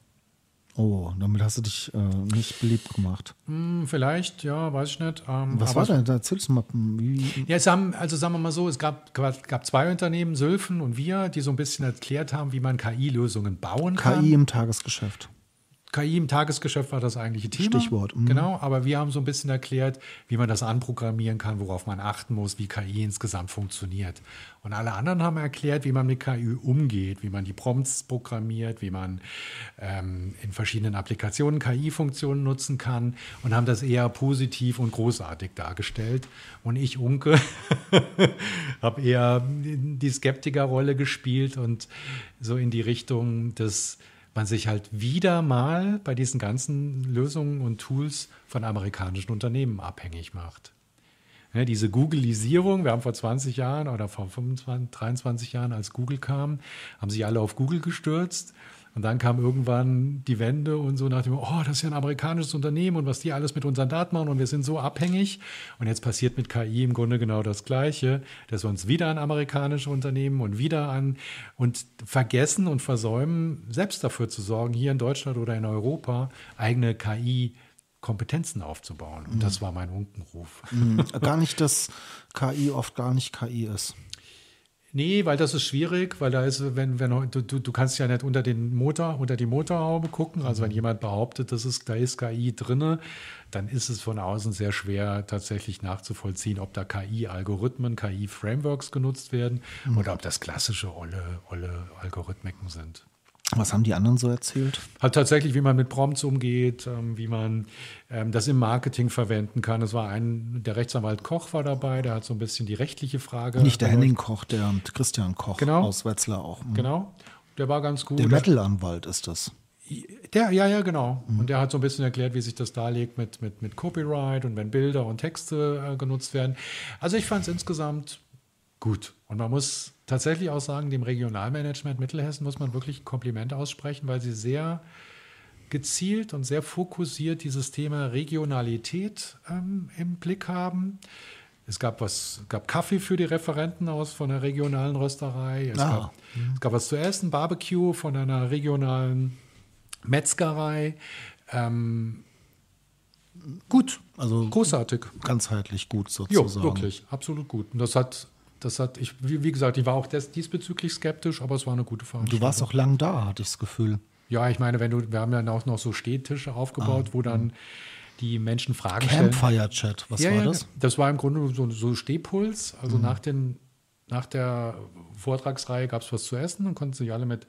Oh, 0.77 1.13
damit 1.17 1.41
hast 1.41 1.57
du 1.57 1.61
dich 1.61 1.93
äh, 1.93 1.97
nicht 1.97 2.59
beliebt 2.59 2.93
gemacht. 2.93 3.33
Hm, 3.47 3.85
vielleicht, 3.87 4.43
ja, 4.43 4.73
weiß 4.73 4.89
ich 4.89 4.99
nicht. 4.99 5.23
Ähm, 5.27 5.59
Was 5.59 5.73
war 5.73 5.85
denn? 5.85 6.03
Da 6.03 6.13
erzählst 6.13 6.49
du 6.49 6.53
mal. 6.53 6.65
Ja, 7.47 7.55
es 7.55 7.65
haben, 7.65 7.93
also 7.93 8.17
sagen 8.17 8.33
wir 8.33 8.39
mal 8.39 8.51
so, 8.51 8.67
es 8.67 8.77
gab, 8.77 9.13
gab 9.13 9.65
zwei 9.65 9.89
Unternehmen, 9.89 10.35
Sülfen 10.35 10.81
und 10.81 10.97
wir, 10.97 11.29
die 11.29 11.39
so 11.39 11.49
ein 11.49 11.55
bisschen 11.55 11.85
erklärt 11.85 12.33
haben, 12.33 12.51
wie 12.51 12.59
man 12.59 12.75
KI-Lösungen 12.75 13.57
bauen 13.57 13.95
kann. 13.95 14.21
KI 14.21 14.33
im 14.33 14.47
Tagesgeschäft. 14.47 15.29
KI 15.95 16.17
im 16.17 16.27
Tagesgeschäft 16.27 16.91
war 16.91 16.99
das 16.99 17.15
eigentliche 17.15 17.49
Thema. 17.49 17.79
Stichwort, 17.79 18.13
mhm. 18.17 18.25
Genau, 18.25 18.59
aber 18.59 18.83
wir 18.83 18.99
haben 18.99 19.11
so 19.11 19.19
ein 19.19 19.23
bisschen 19.23 19.49
erklärt, 19.49 19.97
wie 20.27 20.35
man 20.35 20.49
das 20.49 20.61
anprogrammieren 20.61 21.37
kann, 21.37 21.61
worauf 21.61 21.87
man 21.87 22.01
achten 22.01 22.33
muss, 22.33 22.59
wie 22.59 22.67
KI 22.67 23.03
insgesamt 23.03 23.49
funktioniert. 23.49 24.21
Und 24.61 24.73
alle 24.73 24.91
anderen 24.91 25.23
haben 25.23 25.37
erklärt, 25.37 25.85
wie 25.85 25.93
man 25.93 26.05
mit 26.05 26.19
KI 26.19 26.57
umgeht, 26.61 27.23
wie 27.23 27.29
man 27.29 27.45
die 27.45 27.53
Prompts 27.53 28.03
programmiert, 28.03 28.81
wie 28.81 28.91
man 28.91 29.21
ähm, 29.79 30.35
in 30.41 30.51
verschiedenen 30.51 30.95
Applikationen 30.95 31.61
KI-Funktionen 31.61 32.43
nutzen 32.43 32.77
kann 32.77 33.15
und 33.43 33.55
haben 33.55 33.65
das 33.65 33.81
eher 33.81 34.09
positiv 34.09 34.79
und 34.79 34.91
großartig 34.91 35.51
dargestellt. 35.55 36.27
Und 36.65 36.75
ich, 36.75 36.97
Unke, 36.97 37.39
habe 38.81 39.01
eher 39.01 39.41
die 39.47 40.09
Skeptikerrolle 40.09 40.97
gespielt 40.97 41.55
und 41.55 41.87
so 42.41 42.57
in 42.57 42.69
die 42.69 42.81
Richtung 42.81 43.55
des 43.55 43.97
man 44.35 44.45
sich 44.45 44.67
halt 44.67 44.89
wieder 44.91 45.41
mal 45.41 45.99
bei 46.03 46.13
diesen 46.13 46.39
ganzen 46.39 47.03
Lösungen 47.05 47.61
und 47.61 47.79
Tools 47.79 48.29
von 48.47 48.63
amerikanischen 48.63 49.31
Unternehmen 49.31 49.79
abhängig 49.79 50.33
macht. 50.33 50.73
Ja, 51.53 51.63
diese 51.63 51.89
Googleisierung, 51.89 52.83
wir 52.83 52.91
haben 52.91 53.01
vor 53.01 53.13
20 53.13 53.55
Jahren 53.55 53.87
oder 53.87 54.09
vor 54.09 54.27
25, 54.27 54.91
23 54.91 55.53
Jahren, 55.53 55.71
als 55.71 55.91
Google 55.91 56.17
kam, 56.17 56.59
haben 56.99 57.09
sich 57.09 57.25
alle 57.25 57.39
auf 57.39 57.55
Google 57.55 57.79
gestürzt. 57.79 58.53
Und 58.95 59.01
dann 59.01 59.17
kam 59.17 59.39
irgendwann 59.39 60.23
die 60.25 60.39
Wende 60.39 60.77
und 60.77 60.95
so 60.95 61.09
nach 61.09 61.23
dem, 61.23 61.37
oh, 61.37 61.61
das 61.65 61.77
ist 61.77 61.81
ja 61.81 61.89
ein 61.89 61.93
amerikanisches 61.93 62.53
Unternehmen 62.53 62.95
und 62.95 63.05
was 63.05 63.19
die 63.19 63.33
alles 63.33 63.53
mit 63.53 63.65
unseren 63.65 63.89
Daten 63.89 64.15
machen 64.15 64.29
und 64.29 64.39
wir 64.39 64.47
sind 64.47 64.63
so 64.63 64.79
abhängig. 64.79 65.39
Und 65.79 65.87
jetzt 65.87 66.01
passiert 66.01 66.37
mit 66.37 66.47
KI 66.47 66.83
im 66.83 66.93
Grunde 66.93 67.19
genau 67.19 67.43
das 67.43 67.65
Gleiche, 67.65 68.21
dass 68.47 68.63
wir 68.63 68.69
uns 68.69 68.87
wieder 68.87 69.07
an 69.07 69.17
amerikanische 69.17 69.89
Unternehmen 69.89 70.39
und 70.39 70.57
wieder 70.57 70.89
an 70.89 71.17
und 71.57 71.85
vergessen 72.05 72.67
und 72.67 72.81
versäumen, 72.81 73.67
selbst 73.69 74.01
dafür 74.03 74.29
zu 74.29 74.41
sorgen, 74.41 74.73
hier 74.73 74.91
in 74.93 74.97
Deutschland 74.97 75.37
oder 75.37 75.55
in 75.55 75.65
Europa 75.65 76.29
eigene 76.57 76.95
KI 76.95 77.53
Kompetenzen 78.05 78.61
aufzubauen. 78.61 79.25
Und 79.25 79.41
das 79.41 79.63
war 79.63 79.71
mein 79.71 79.89
Unkenruf. 79.89 80.61
Mhm. 80.69 81.03
Gar 81.21 81.37
nicht, 81.37 81.59
dass 81.59 81.89
KI 82.35 82.69
oft 82.69 82.93
gar 82.93 83.15
nicht 83.15 83.37
KI 83.37 83.65
ist. 83.65 83.95
Nee, 84.95 85.25
weil 85.25 85.35
das 85.35 85.53
ist 85.53 85.63
schwierig, 85.63 86.21
weil 86.21 86.31
da 86.31 86.45
ist, 86.45 86.77
wenn, 86.77 87.01
wenn 87.01 87.29
du, 87.29 87.41
du, 87.41 87.71
kannst 87.73 87.99
ja 87.99 88.07
nicht 88.07 88.23
unter 88.23 88.41
den 88.41 88.73
Motor, 88.73 89.19
unter 89.19 89.35
die 89.35 89.45
Motorhaube 89.45 90.07
gucken. 90.07 90.43
Also 90.43 90.63
wenn 90.63 90.71
jemand 90.71 91.01
behauptet, 91.01 91.51
das 91.51 91.65
ist, 91.65 91.89
da 91.89 91.95
ist 91.95 92.17
KI 92.17 92.55
drinne, 92.55 93.01
dann 93.51 93.67
ist 93.67 93.89
es 93.89 93.99
von 93.99 94.19
außen 94.19 94.53
sehr 94.53 94.71
schwer 94.71 95.27
tatsächlich 95.27 95.81
nachzuvollziehen, 95.81 96.59
ob 96.59 96.73
da 96.73 96.85
KI-Algorithmen, 96.85 97.97
KI-Frameworks 97.97 98.91
genutzt 98.91 99.33
werden 99.33 99.61
oder 99.97 100.13
ob 100.13 100.21
das 100.21 100.39
klassische 100.39 100.95
olle, 100.95 101.41
olle 101.49 101.89
Algorithmiken 101.99 102.69
sind. 102.69 103.05
Was 103.55 103.73
haben 103.73 103.83
die 103.83 103.93
anderen 103.93 104.17
so 104.17 104.29
erzählt? 104.29 104.79
Hat 104.99 105.15
tatsächlich, 105.15 105.53
wie 105.53 105.61
man 105.61 105.75
mit 105.75 105.89
Prompts 105.89 106.23
umgeht, 106.23 106.87
ähm, 106.87 107.17
wie 107.17 107.27
man 107.27 107.67
ähm, 108.09 108.31
das 108.31 108.47
im 108.47 108.57
Marketing 108.57 109.09
verwenden 109.09 109.61
kann. 109.61 109.81
Es 109.81 109.93
war 109.93 110.09
ein, 110.09 110.61
der 110.63 110.75
Rechtsanwalt 110.75 111.23
Koch 111.23 111.53
war 111.53 111.63
dabei, 111.63 112.01
der 112.01 112.15
hat 112.15 112.25
so 112.25 112.33
ein 112.33 112.37
bisschen 112.39 112.65
die 112.65 112.73
rechtliche 112.73 113.19
Frage. 113.19 113.61
Nicht 113.61 113.81
der 113.81 113.87
Henning 113.89 114.15
Koch, 114.15 114.43
der 114.43 114.73
Christian 114.93 115.35
Koch 115.35 115.57
Genau. 115.57 115.81
aus 115.81 116.05
Wetzlar 116.05 116.43
auch. 116.43 116.63
Mhm. 116.63 116.73
Genau. 116.73 117.13
Der 117.57 117.69
war 117.69 117.81
ganz 117.81 118.05
gut. 118.05 118.19
Der 118.19 118.27
Metal-Anwalt 118.27 119.05
ist 119.05 119.27
das. 119.27 119.51
Der, 120.33 120.49
ja, 120.51 120.65
ja, 120.67 120.81
genau. 120.81 121.23
Und 121.27 121.47
der 121.49 121.59
hat 121.59 121.69
so 121.71 121.77
ein 121.77 121.81
bisschen 121.81 122.03
erklärt, 122.03 122.33
wie 122.33 122.41
sich 122.41 122.55
das 122.55 122.73
darlegt 122.73 123.19
mit, 123.19 123.41
mit, 123.43 123.61
mit 123.61 123.75
Copyright 123.75 124.43
und 124.43 124.55
wenn 124.55 124.71
Bilder 124.71 125.05
und 125.05 125.19
Texte 125.19 125.91
äh, 125.93 125.95
genutzt 125.95 126.33
werden. 126.33 126.55
Also 126.99 127.17
ich 127.17 127.25
fand 127.27 127.43
es 127.43 127.47
insgesamt 127.49 128.19
gut. 128.85 129.13
Und 129.27 129.37
man 129.37 129.49
muss 129.49 129.93
tatsächlich 130.05 130.51
auch 130.51 130.61
sagen, 130.61 130.91
dem 130.91 131.01
Regionalmanagement 131.01 131.99
Mittelhessen 131.99 132.43
muss 132.43 132.59
man 132.59 132.73
wirklich 132.73 133.01
ein 133.01 133.05
Kompliment 133.05 133.51
aussprechen, 133.51 134.07
weil 134.07 134.21
sie 134.21 134.31
sehr 134.31 134.83
gezielt 135.71 136.33
und 136.35 136.43
sehr 136.43 136.61
fokussiert 136.61 137.43
dieses 137.43 137.71
Thema 137.71 138.05
Regionalität 138.07 139.37
ähm, 139.49 139.89
im 139.97 140.17
Blick 140.17 140.47
haben. 140.47 140.99
Es 141.65 141.79
gab 141.79 141.99
was, 141.99 142.43
gab 142.47 142.67
Kaffee 142.67 142.99
für 142.99 143.17
die 143.17 143.23
Referenten 143.23 143.89
aus 143.89 144.13
von 144.13 144.29
der 144.29 144.43
regionalen 144.43 144.95
Rösterei. 144.95 145.69
Es, 145.69 145.79
Ah. 145.79 145.89
gab, 145.89 146.13
es 146.53 146.59
gab 146.59 146.71
was 146.73 146.87
zu 146.87 146.95
essen, 146.95 147.31
Barbecue 147.31 147.93
von 147.93 148.15
einer 148.15 148.51
regionalen 148.51 149.35
Metzgerei. 150.05 150.95
Ähm, 151.51 152.23
gut, 153.67 153.99
Also 154.17 154.47
großartig. 154.47 155.01
ganzheitlich 155.23 155.89
gut 155.89 156.09
Ja, 156.09 156.13
sozusagen. 156.13 156.63
wirklich, 156.63 157.03
absolut 157.09 157.47
gut. 157.47 157.73
Und 157.73 157.79
das 157.79 157.95
hat, 157.95 158.27
das 158.65 158.79
hat, 158.79 158.97
ich, 158.97 159.13
wie, 159.19 159.43
wie 159.43 159.51
gesagt, 159.51 159.77
ich 159.77 159.85
war 159.85 159.93
auch 159.93 160.07
des, 160.07 160.31
diesbezüglich 160.31 160.91
skeptisch, 160.93 161.41
aber 161.41 161.55
es 161.55 161.65
war 161.67 161.73
eine 161.73 161.83
gute 161.83 162.03
Veranstaltung. 162.03 162.39
Du 162.39 162.45
warst 162.45 162.63
auch 162.63 162.73
lang 162.73 162.97
da, 162.97 163.25
hatte 163.25 163.43
ich 163.43 163.49
das 163.49 163.59
Gefühl. 163.59 163.99
Ja, 164.27 164.49
ich 164.49 164.57
meine, 164.57 164.79
wenn 164.79 164.91
du, 164.91 165.11
wir 165.11 165.19
haben 165.19 165.31
ja 165.31 165.47
auch 165.51 165.67
noch 165.67 165.77
so 165.77 165.93
Stehtische 165.93 166.53
aufgebaut, 166.53 167.09
wo 167.13 167.21
dann 167.21 167.53
die 168.21 168.39
Menschen 168.39 168.73
Fragen 168.73 169.07
stellen. 169.07 169.31
Campfire-Chat, 169.31 170.05
was 170.09 170.21
ja, 170.21 170.31
war 170.31 170.37
ja, 170.37 170.43
das? 170.45 170.67
Das 170.79 170.97
war 170.97 171.09
im 171.09 171.17
Grunde 171.17 171.53
so, 171.53 171.69
so 171.69 171.93
Stehpuls. 171.93 172.75
Also 172.81 172.97
nach, 172.97 173.19
den, 173.19 173.59
nach 174.07 174.25
der 174.25 174.75
Vortragsreihe 175.15 175.87
gab 175.87 176.01
es 176.01 176.11
was 176.11 176.23
zu 176.23 176.35
essen 176.35 176.65
und 176.65 176.73
konnten 176.73 176.95
sich 176.95 177.13
alle 177.13 177.25
mit 177.25 177.45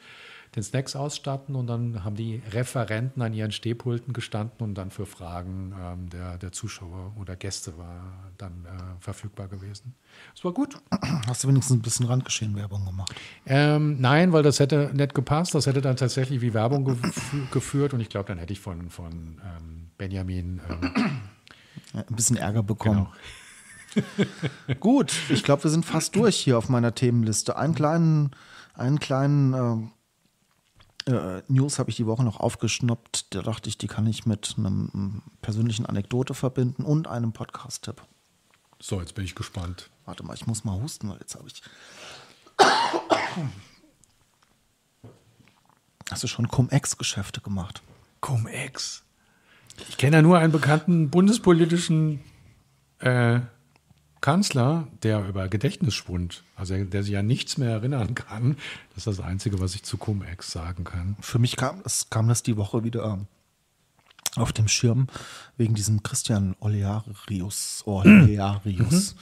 den 0.57 0.63
Snacks 0.63 0.97
ausstatten 0.97 1.55
und 1.55 1.67
dann 1.67 2.03
haben 2.03 2.17
die 2.17 2.43
Referenten 2.51 3.21
an 3.21 3.35
ihren 3.35 3.53
Stehpulten 3.53 4.15
gestanden 4.15 4.67
und 4.67 4.75
dann 4.75 4.91
für 4.91 5.05
Fragen 5.05 5.75
ähm, 5.79 6.09
der, 6.09 6.39
der 6.39 6.51
Zuschauer 6.51 7.13
oder 7.21 7.37
Gäste 7.37 7.77
war 7.77 8.31
dann 8.39 8.65
äh, 8.65 9.01
verfügbar 9.01 9.49
gewesen. 9.49 9.95
Es 10.35 10.43
war 10.45 10.53
gut. 10.53 10.79
Hast 11.27 11.45
du 11.45 11.49
wenigstens 11.49 11.77
ein 11.77 11.83
bisschen 11.83 12.07
Randgeschehen-Werbung 12.07 12.87
gemacht? 12.87 13.15
Ähm, 13.45 14.01
nein, 14.01 14.33
weil 14.33 14.43
das 14.43 14.59
hätte 14.59 14.91
nicht 14.95 15.15
gepasst. 15.15 15.55
Das 15.55 15.67
hätte 15.67 15.83
dann 15.83 15.97
tatsächlich 15.97 16.41
wie 16.41 16.55
Werbung 16.55 16.87
gef 16.87 17.35
geführt 17.51 17.93
und 17.93 18.01
ich 18.01 18.09
glaube, 18.09 18.29
dann 18.29 18.39
hätte 18.39 18.55
ich 18.55 18.61
von, 18.61 18.89
von 18.89 19.13
ähm, 19.13 19.91
Benjamin 19.99 20.63
ähm, 20.71 20.93
ein 21.93 22.17
bisschen 22.17 22.39
Ärger 22.39 22.63
bekommen. 22.63 23.09
Genau. 23.95 24.75
Gut, 24.81 25.13
ich 25.29 25.45
glaube, 25.45 25.65
wir 25.65 25.71
sind 25.71 25.85
fast 25.85 26.17
durch 26.17 26.37
hier 26.37 26.57
auf 26.57 26.71
meiner 26.71 26.95
Themenliste. 26.95 27.57
Einen 27.57 27.75
kleinen, 27.75 28.31
einen 28.75 28.99
kleinen 28.99 29.93
äh, 31.07 31.43
News 31.49 31.79
habe 31.79 31.91
ich 31.91 31.97
die 31.97 32.07
Woche 32.07 32.25
noch 32.25 32.41
aufgeschnappt. 32.41 33.35
Da 33.35 33.43
dachte 33.43 33.69
ich, 33.69 33.79
die 33.79 33.87
kann 33.87 34.07
ich 34.07 34.27
mit 34.27 34.55
einem 34.59 34.91
ähm, 34.95 35.23
persönlichen 35.41 35.87
Anekdote 35.87 36.35
verbinden 36.35 36.85
und 36.85 37.07
einem 37.07 37.33
Podcast-Tipp. 37.33 38.03
So, 38.81 39.01
jetzt 39.01 39.15
bin 39.15 39.25
ich 39.25 39.35
gespannt. 39.35 39.91
Warte 40.05 40.23
mal, 40.25 40.35
ich 40.35 40.47
muss 40.47 40.65
mal 40.65 40.81
husten, 40.81 41.09
weil 41.09 41.19
jetzt 41.19 41.35
habe 41.35 41.49
ich. 41.49 41.63
Hast 46.11 46.23
du 46.23 46.29
schon 46.29 46.49
Cum-Ex-Geschäfte 46.49 47.41
gemacht? 47.41 47.83
Cum-Ex. 48.21 49.03
Ich 49.89 49.97
kenne 49.97 50.17
ja 50.17 50.23
nur 50.23 50.39
einen 50.39 50.53
bekannten 50.53 51.11
bundespolitischen 51.11 52.21
äh, 52.99 53.41
Kanzler, 54.21 54.89
der 55.03 55.27
über 55.29 55.49
Gedächtnisschwund, 55.49 56.43
also 56.57 56.77
der 56.85 57.03
sich 57.03 57.17
an 57.17 57.27
nichts 57.27 57.59
mehr 57.59 57.71
erinnern 57.71 58.15
kann. 58.15 58.57
Das 58.95 59.07
ist 59.07 59.19
das 59.19 59.21
Einzige, 59.21 59.61
was 59.61 59.75
ich 59.75 59.83
zu 59.83 59.99
Cum-Ex 59.99 60.51
sagen 60.51 60.85
kann. 60.85 61.17
Für 61.21 61.39
mich 61.39 61.57
kam 61.57 61.83
das, 61.83 62.11
kam 62.11 62.29
das 62.29 62.43
die 62.43 62.57
Woche 62.57 62.83
wieder 62.85 63.21
auf 64.35 64.53
dem 64.53 64.69
Schirm 64.69 65.07
wegen 65.57 65.75
diesem 65.75 66.03
Christian 66.03 66.57
Olearius, 66.61 67.83
Olearius 67.87 69.15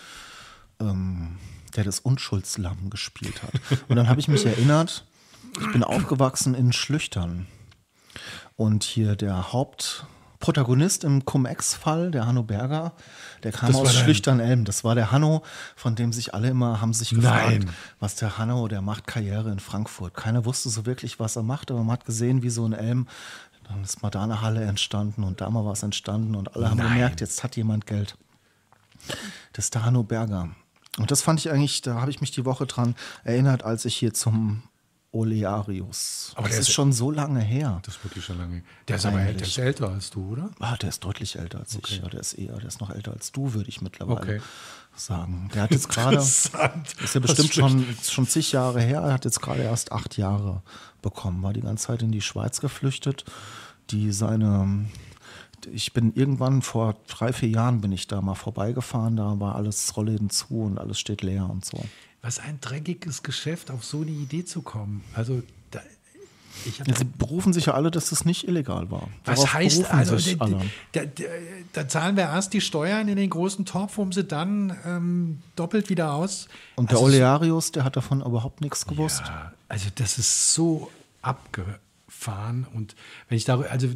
ähm, 0.80 1.38
der 1.76 1.85
das 1.85 2.00
Unschuldslamm 2.00 2.90
gespielt 2.90 3.42
hat. 3.42 3.52
Und 3.88 3.96
dann 3.96 4.09
habe 4.09 4.20
ich 4.20 4.28
mich 4.28 4.46
erinnert, 4.46 5.04
ich 5.61 5.72
bin 5.72 5.85
aufgewachsen 5.85 6.54
in 6.54 6.72
Schlüchtern. 6.72 7.46
Und 8.57 8.85
hier 8.85 9.16
der 9.16 9.52
Hauptprotagonist 10.44 11.04
im 11.04 11.24
Cum-Ex-Fall, 11.24 12.11
der 12.11 12.26
Hanno 12.26 12.42
Berger, 12.42 12.92
der 13.42 13.52
kam 13.52 13.72
Das 13.72 13.80
aus 13.80 13.94
Schlüchtern-Elm. 13.94 14.66
Das 14.66 14.85
war 14.85 14.94
der 14.94 15.11
Hanno, 15.11 15.42
von 15.74 15.94
dem 15.94 16.12
sich 16.12 16.35
alle 16.35 16.48
immer 16.48 16.83
haben 16.83 16.92
sich 16.92 17.11
gefragt, 17.11 17.64
Nein. 17.64 17.70
was 17.98 18.16
der 18.16 18.37
Hanno, 18.37 18.68
der 18.68 18.83
macht 18.83 19.07
Karriere 19.07 19.50
in 19.50 19.59
Frankfurt. 19.59 20.12
Keiner 20.12 20.44
wusste 20.44 20.68
so 20.68 20.85
wirklich, 20.85 21.18
was 21.18 21.37
er 21.37 21.42
macht, 21.42 21.70
aber 21.70 21.83
man 21.83 21.94
hat 21.94 22.04
gesehen, 22.04 22.42
wie 22.42 22.50
so 22.50 22.66
ein 22.66 22.74
Elm, 22.74 23.09
dann 23.66 23.83
ist 23.83 24.02
Madana 24.02 24.42
Halle 24.42 24.62
entstanden 24.64 25.24
und 25.24 25.40
da 25.40 25.48
mal 25.48 25.64
was 25.64 25.83
entstanden 25.83 26.35
und 26.35 26.54
alle 26.54 26.68
haben 26.68 26.76
Nein. 26.76 26.92
gemerkt, 26.92 27.22
jetzt 27.22 27.42
hat 27.42 27.57
jemand 27.57 27.87
Geld. 27.87 28.18
Das 29.54 29.64
ist 29.66 29.74
der 29.74 29.87
Hanno 29.87 30.02
Berger. 30.02 30.50
Und 30.98 31.11
das 31.11 31.22
fand 31.22 31.40
ich 31.40 31.50
eigentlich, 31.50 31.80
da 31.80 32.02
habe 32.02 32.11
ich 32.11 32.20
mich 32.20 32.33
die 32.33 32.44
Woche 32.44 32.66
dran 32.66 32.94
erinnert, 33.24 33.64
als 33.64 33.87
ich 33.87 33.96
hier 33.96 34.12
zum 34.12 34.62
Olearius. 35.14 36.33
Aber 36.35 36.48
das 36.48 36.59
ist 36.59 36.68
ist- 36.68 36.74
schon 36.74 36.92
so 36.92 37.11
lange 37.11 37.40
her. 37.40 37.81
Das 37.85 37.96
ist 37.96 38.05
wirklich 38.05 38.24
schon 38.24 38.38
lange. 38.38 38.62
Der 38.88 38.96
ist 38.96 39.07
aber 39.07 39.16
Peinlich. 39.18 39.35
äl- 39.35 39.38
der 39.38 39.46
ist 39.46 39.59
älter 39.59 39.88
als 39.90 40.11
du, 40.11 40.33
oder? 40.33 40.50
Ah, 40.61 40.77
der 40.77 40.88
ist 40.90 41.05
deutlich 41.05 41.37
älter 41.38 41.61
als 41.61 41.74
ich. 41.77 41.98
Ja, 42.00 42.09
der 42.09 42.20
ist 42.20 42.35
eher, 42.35 42.57
der 42.57 42.66
ist 42.68 42.81
noch 42.81 42.90
älter 42.90 43.12
als 43.12 43.33
du, 43.33 43.55
würde 43.55 43.68
ich 43.68 43.81
mittlerweile 43.81 44.18
Okay. 44.20 44.40
sagen. 44.96 45.50
Der 45.55 45.62
hat 45.62 45.70
jetzt 45.70 45.88
gerade, 45.88 46.16
ist 46.16 46.50
ja 47.14 47.20
bestimmt 47.20 47.55
schon, 47.55 47.87
schon 48.03 48.27
zig 48.27 48.53
Jahre 48.53 48.81
her, 48.81 49.00
er 49.00 49.12
hat 49.14 49.24
jetzt 49.24 49.40
gerade 49.40 49.62
erst 49.62 49.92
acht 49.92 50.16
Jahre 50.16 50.62
bekommen, 51.03 51.42
war 51.42 51.53
die 51.53 51.61
ganze 51.62 51.87
Zeit 51.87 52.03
in 52.03 52.12
die 52.12 52.22
Schweiz 52.22 52.61
geflüchtet, 52.61 53.24
die 53.90 54.12
seine, 54.12 54.87
ich 55.72 55.92
bin 55.92 56.12
irgendwann 56.14 56.62
vor 56.62 56.96
drei, 57.09 57.33
vier 57.33 57.48
Jahren 57.48 57.81
bin 57.81 57.92
ich 57.92 58.07
da 58.07 58.20
mal 58.20 58.35
vorbeigefahren, 58.35 59.16
da 59.16 59.38
war 59.40 59.55
alles 59.57 59.96
Rollläden 59.96 60.31
zu 60.31 60.62
und 60.62 60.79
alles 60.79 60.98
steht 60.98 61.22
leer 61.22 61.48
und 61.48 61.64
so. 61.64 61.85
Was 62.22 62.38
ein 62.38 62.59
dreckiges 62.61 63.22
Geschäft, 63.22 63.70
auf 63.70 63.85
so 63.85 64.00
eine 64.00 64.11
Idee 64.11 64.44
zu 64.44 64.62
kommen. 64.62 65.05
Also, 65.14 65.42
da, 65.70 65.81
Ja, 66.87 66.94
Sie 66.94 67.05
berufen 67.05 67.53
sich 67.53 67.66
ja 67.66 67.74
alle, 67.74 67.90
dass 67.90 68.11
das 68.11 68.24
nicht 68.24 68.48
illegal 68.48 68.90
war. 68.90 69.09
Was 69.24 69.40
Darauf 69.40 69.55
heißt 69.55 69.90
also, 69.92 70.16
da, 70.92 71.05
da, 71.05 71.22
da, 71.72 71.88
zahlen 71.88 72.16
wir 72.16 72.24
erst 72.24 72.55
die 72.55 72.61
Steuern 72.61 73.09
in 73.09 73.16
den 73.16 73.29
großen 73.29 73.66
Topf, 73.66 73.98
um 73.98 74.12
sie 74.12 74.24
dann 74.24 74.74
ähm, 74.87 75.42
doppelt 75.57 75.90
wieder 75.90 76.14
aus. 76.14 76.48
Und 76.77 76.90
der 76.90 76.98
also, 76.98 77.09
Olearius, 77.09 77.72
der 77.72 77.85
hat 77.85 77.96
davon 77.96 78.22
überhaupt 78.22 78.61
nichts 78.61 78.87
gewusst. 78.87 79.22
Ja, 79.27 79.53
also 79.68 79.88
das 79.94 80.18
ist 80.18 80.55
so 80.55 80.90
abgefahren 81.20 82.66
und 82.72 82.94
wenn 83.29 83.37
ich 83.37 83.44
da, 83.44 83.61
also 83.61 83.88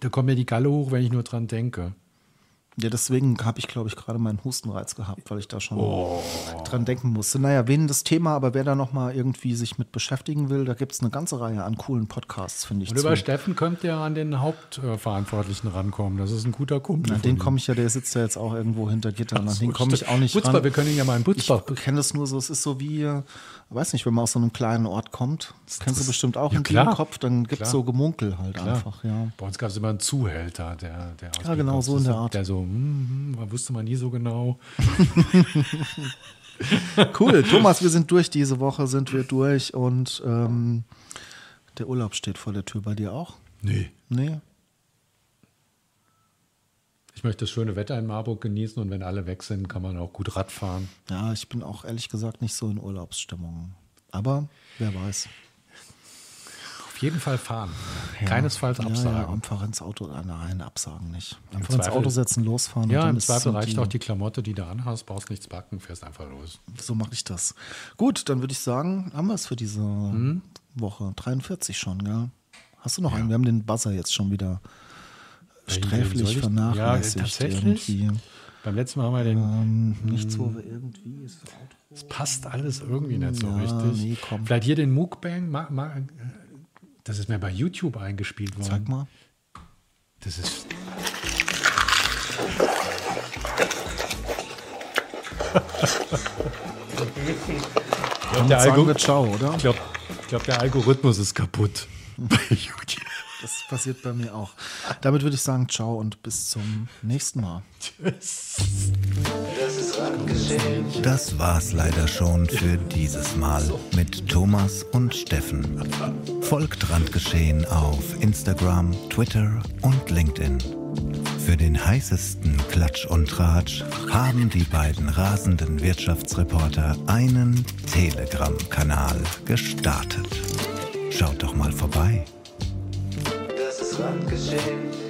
da 0.00 0.08
kommt 0.08 0.26
mir 0.26 0.36
die 0.36 0.46
Galle 0.46 0.70
hoch, 0.70 0.90
wenn 0.90 1.02
ich 1.02 1.12
nur 1.12 1.22
dran 1.22 1.46
denke. 1.46 1.94
Ja, 2.80 2.88
deswegen 2.88 3.36
habe 3.44 3.58
ich, 3.58 3.68
glaube 3.68 3.90
ich, 3.90 3.96
gerade 3.96 4.18
meinen 4.18 4.42
Hustenreiz 4.44 4.94
gehabt, 4.94 5.30
weil 5.30 5.38
ich 5.38 5.46
da 5.48 5.60
schon 5.60 5.76
Oh. 5.78 6.22
dran 6.64 6.86
denken 6.86 7.10
musste. 7.10 7.38
Naja, 7.38 7.68
wen 7.68 7.86
das 7.86 8.02
Thema, 8.02 8.34
aber 8.34 8.54
wer 8.54 8.64
da 8.64 8.74
nochmal 8.74 9.14
irgendwie 9.14 9.54
sich 9.54 9.76
mit 9.76 9.92
beschäftigen 9.92 10.48
will, 10.48 10.64
da 10.64 10.72
gibt 10.72 10.92
es 10.92 11.00
eine 11.00 11.10
ganze 11.10 11.38
Reihe 11.38 11.62
an 11.64 11.76
coolen 11.76 12.06
Podcasts, 12.06 12.64
finde 12.64 12.84
ich. 12.84 12.90
Und 12.90 12.96
zu. 12.98 13.06
über 13.06 13.14
Steffen 13.16 13.56
könnte 13.56 13.88
ja 13.88 14.02
an 14.02 14.14
den 14.14 14.40
Hauptverantwortlichen 14.40 15.68
rankommen. 15.68 16.18
Das 16.18 16.30
ist 16.30 16.44
ein 16.44 16.52
guter 16.52 16.80
Kumpel. 16.80 17.12
Von 17.12 17.22
den 17.22 17.38
komme 17.38 17.58
ich 17.58 17.66
ja, 17.66 17.74
der 17.74 17.88
sitzt 17.90 18.14
ja 18.14 18.22
jetzt 18.22 18.36
auch 18.36 18.54
irgendwo 18.54 18.88
hinter 18.88 19.12
Gittern. 19.12 19.48
An 19.48 19.48
So, 19.54 19.60
den 19.60 19.72
komme 19.72 19.94
ich 19.94 20.08
auch 20.08 20.18
nicht 20.18 20.32
Butzbach, 20.34 20.54
ran. 20.54 20.64
wir 20.64 20.70
können 20.70 20.88
ihn 20.90 20.96
ja 20.96 21.04
mal 21.04 21.14
in 21.16 21.20
Ich 21.20 21.24
Butzbach. 21.26 21.64
kenne 21.74 21.98
das 21.98 22.14
nur 22.14 22.26
so, 22.26 22.38
es 22.38 22.50
ist 22.50 22.62
so 22.62 22.80
wie, 22.80 23.06
weiß 23.70 23.92
nicht, 23.92 24.06
wenn 24.06 24.14
man 24.14 24.24
aus 24.24 24.32
so 24.32 24.38
einem 24.38 24.52
kleinen 24.52 24.86
Ort 24.86 25.12
kommt, 25.12 25.54
das 25.66 25.78
kennst 25.80 26.00
du 26.00 26.06
bestimmt 26.06 26.36
auch 26.36 26.52
Ja, 26.52 26.58
im 26.58 26.62
klar. 26.64 26.94
Kopf, 26.94 27.18
dann 27.18 27.44
gibt 27.44 27.62
es 27.62 27.70
so 27.70 27.82
Gemunkel 27.82 28.38
halt 28.38 28.54
Klar. 28.54 28.74
einfach, 28.76 29.04
ja. 29.04 29.28
Bei 29.36 29.46
uns 29.46 29.58
gab 29.58 29.70
es 29.70 29.76
immer 29.76 29.88
einen 29.88 30.00
Zuhälter, 30.00 30.76
der, 30.76 31.12
der 31.20 31.30
Ja, 31.44 31.54
genau, 31.54 31.80
so 31.80 31.96
in 31.98 32.04
der 32.04 32.14
Art. 32.14 32.34
Der 32.34 32.44
so, 32.44 32.61
hm, 32.62 33.32
man 33.36 33.50
wusste 33.50 33.72
man 33.72 33.84
nie 33.84 33.96
so 33.96 34.10
genau. 34.10 34.58
Cool, 37.18 37.42
Thomas, 37.42 37.82
wir 37.82 37.88
sind 37.88 38.10
durch. 38.10 38.30
Diese 38.30 38.60
Woche 38.60 38.86
sind 38.86 39.12
wir 39.12 39.24
durch 39.24 39.74
und 39.74 40.22
ähm, 40.24 40.84
der 41.78 41.88
Urlaub 41.88 42.14
steht 42.14 42.38
vor 42.38 42.52
der 42.52 42.64
Tür 42.64 42.82
bei 42.82 42.94
dir 42.94 43.12
auch. 43.12 43.34
Nee. 43.62 43.90
Nee. 44.08 44.38
Ich 47.14 47.24
möchte 47.24 47.44
das 47.44 47.50
schöne 47.50 47.76
Wetter 47.76 47.98
in 47.98 48.06
Marburg 48.06 48.40
genießen 48.40 48.82
und 48.82 48.90
wenn 48.90 49.02
alle 49.02 49.26
weg 49.26 49.42
sind, 49.42 49.68
kann 49.68 49.82
man 49.82 49.96
auch 49.96 50.12
gut 50.12 50.34
Rad 50.34 50.50
fahren. 50.50 50.88
Ja, 51.10 51.32
ich 51.32 51.48
bin 51.48 51.62
auch 51.62 51.84
ehrlich 51.84 52.08
gesagt 52.08 52.42
nicht 52.42 52.54
so 52.54 52.68
in 52.68 52.78
Urlaubsstimmung. 52.78 53.74
Aber 54.10 54.48
wer 54.78 54.94
weiß. 54.94 55.28
Jeden 57.02 57.20
Fall 57.20 57.36
fahren. 57.36 57.68
Keinesfalls 58.24 58.78
Ja, 58.78 58.86
absagen. 58.86 59.12
ja, 59.20 59.28
einfach 59.28 59.62
ins 59.62 59.82
Auto, 59.82 60.06
äh, 60.08 60.22
nein, 60.24 60.60
absagen 60.62 61.10
nicht. 61.10 61.36
Einfach 61.52 61.74
ins 61.74 61.84
Zweifel- 61.84 61.98
Auto 61.98 62.08
setzen, 62.10 62.44
losfahren. 62.44 62.88
Ja, 62.90 63.10
im 63.10 63.18
Zweifel 63.20 63.52
reicht 63.52 63.78
auch 63.78 63.86
die 63.88 63.98
Klamotte, 63.98 64.42
die 64.42 64.54
du 64.54 64.64
anhast, 64.64 65.04
brauchst 65.06 65.28
nichts 65.28 65.48
backen, 65.48 65.80
fährst 65.80 66.04
einfach 66.04 66.28
los. 66.30 66.60
So 66.80 66.94
mache 66.94 67.12
ich 67.12 67.24
das. 67.24 67.54
Gut, 67.96 68.28
dann 68.28 68.40
würde 68.40 68.52
ich 68.52 68.60
sagen, 68.60 69.10
haben 69.14 69.26
wir 69.26 69.34
es 69.34 69.46
für 69.46 69.56
diese 69.56 69.80
Hm? 69.80 70.42
Woche. 70.76 71.12
43 71.16 71.76
schon, 71.76 72.02
gell? 72.04 72.30
Hast 72.80 72.96
du 72.98 73.02
noch 73.02 73.12
einen? 73.12 73.28
Wir 73.28 73.34
haben 73.34 73.44
den 73.44 73.64
Buzzer 73.64 73.92
jetzt 73.92 74.14
schon 74.14 74.30
wieder 74.30 74.60
sträflich 75.66 76.22
soll 76.22 76.30
ich- 76.32 76.38
vernachlässigt. 76.38 77.16
Ja, 77.16 77.22
tatsächlich? 77.22 77.88
Irgendwie. 77.88 78.20
Beim 78.64 78.76
letzten 78.76 79.00
Mal 79.00 79.06
haben 79.06 79.14
wir 79.16 79.24
den. 79.24 79.38
Ähm, 79.38 79.96
nichts, 80.04 80.38
wo 80.38 80.54
wir 80.54 80.64
irgendwie. 80.64 81.24
Es 81.90 82.04
passt 82.04 82.46
alles 82.46 82.80
irgendwie 82.80 83.18
nicht 83.18 83.36
so 83.40 83.48
Ja, 83.48 83.56
richtig. 83.56 84.02
nee. 84.04 84.38
Vielleicht 84.44 84.64
hier 84.64 84.76
den 84.76 84.92
Mukbang. 84.92 85.50
Ma, 85.50 85.66
ma, 85.70 85.88
äh, 85.96 86.02
das 87.04 87.18
ist 87.18 87.28
mir 87.28 87.38
bei 87.38 87.50
YouTube 87.50 87.96
eingespielt 87.96 88.56
worden. 88.56 88.68
Zeig 88.68 88.88
mal. 88.88 89.06
Das 90.20 90.38
ist. 90.38 90.66
ich 97.24 98.32
glaube, 98.32 98.48
der, 98.48 98.60
Algo 98.60 98.94
Ciao, 98.94 99.26
ich 99.26 99.58
glaub, 99.58 99.76
ich 100.20 100.28
glaub, 100.28 100.44
der 100.44 100.60
Algorithmus 100.60 101.18
ist 101.18 101.34
kaputt 101.34 101.88
bei 102.16 102.38
YouTube. 102.48 103.04
Das 103.42 103.64
passiert 103.68 104.02
bei 104.02 104.12
mir 104.12 104.34
auch. 104.34 104.52
Damit 105.00 105.22
würde 105.22 105.34
ich 105.34 105.42
sagen 105.42 105.68
Ciao 105.68 105.96
und 105.96 106.22
bis 106.22 106.50
zum 106.50 106.88
nächsten 107.02 107.40
Mal. 107.40 107.62
Tschüss. 107.80 108.56
Das 111.02 111.38
war's 111.38 111.72
leider 111.72 112.06
schon 112.06 112.46
für 112.46 112.76
dieses 112.76 113.36
Mal 113.36 113.62
mit 113.96 114.28
Thomas 114.28 114.84
und 114.92 115.14
Steffen. 115.14 115.82
Folgt 116.40 116.88
Randgeschehen 116.90 117.64
auf 117.66 118.20
Instagram, 118.20 118.94
Twitter 119.08 119.62
und 119.82 120.10
LinkedIn. 120.10 120.58
Für 121.44 121.56
den 121.56 121.84
heißesten 121.84 122.56
Klatsch 122.70 123.06
und 123.06 123.28
Tratsch 123.28 123.84
haben 124.10 124.48
die 124.48 124.64
beiden 124.64 125.08
rasenden 125.08 125.82
Wirtschaftsreporter 125.82 126.96
einen 127.06 127.64
Telegram-Kanal 127.92 129.20
gestartet. 129.44 130.28
Schaut 131.10 131.42
doch 131.42 131.54
mal 131.54 131.72
vorbei. 131.72 132.24
Das 133.56 133.80
ist 133.80 133.98
Randgeschehen. 133.98 135.01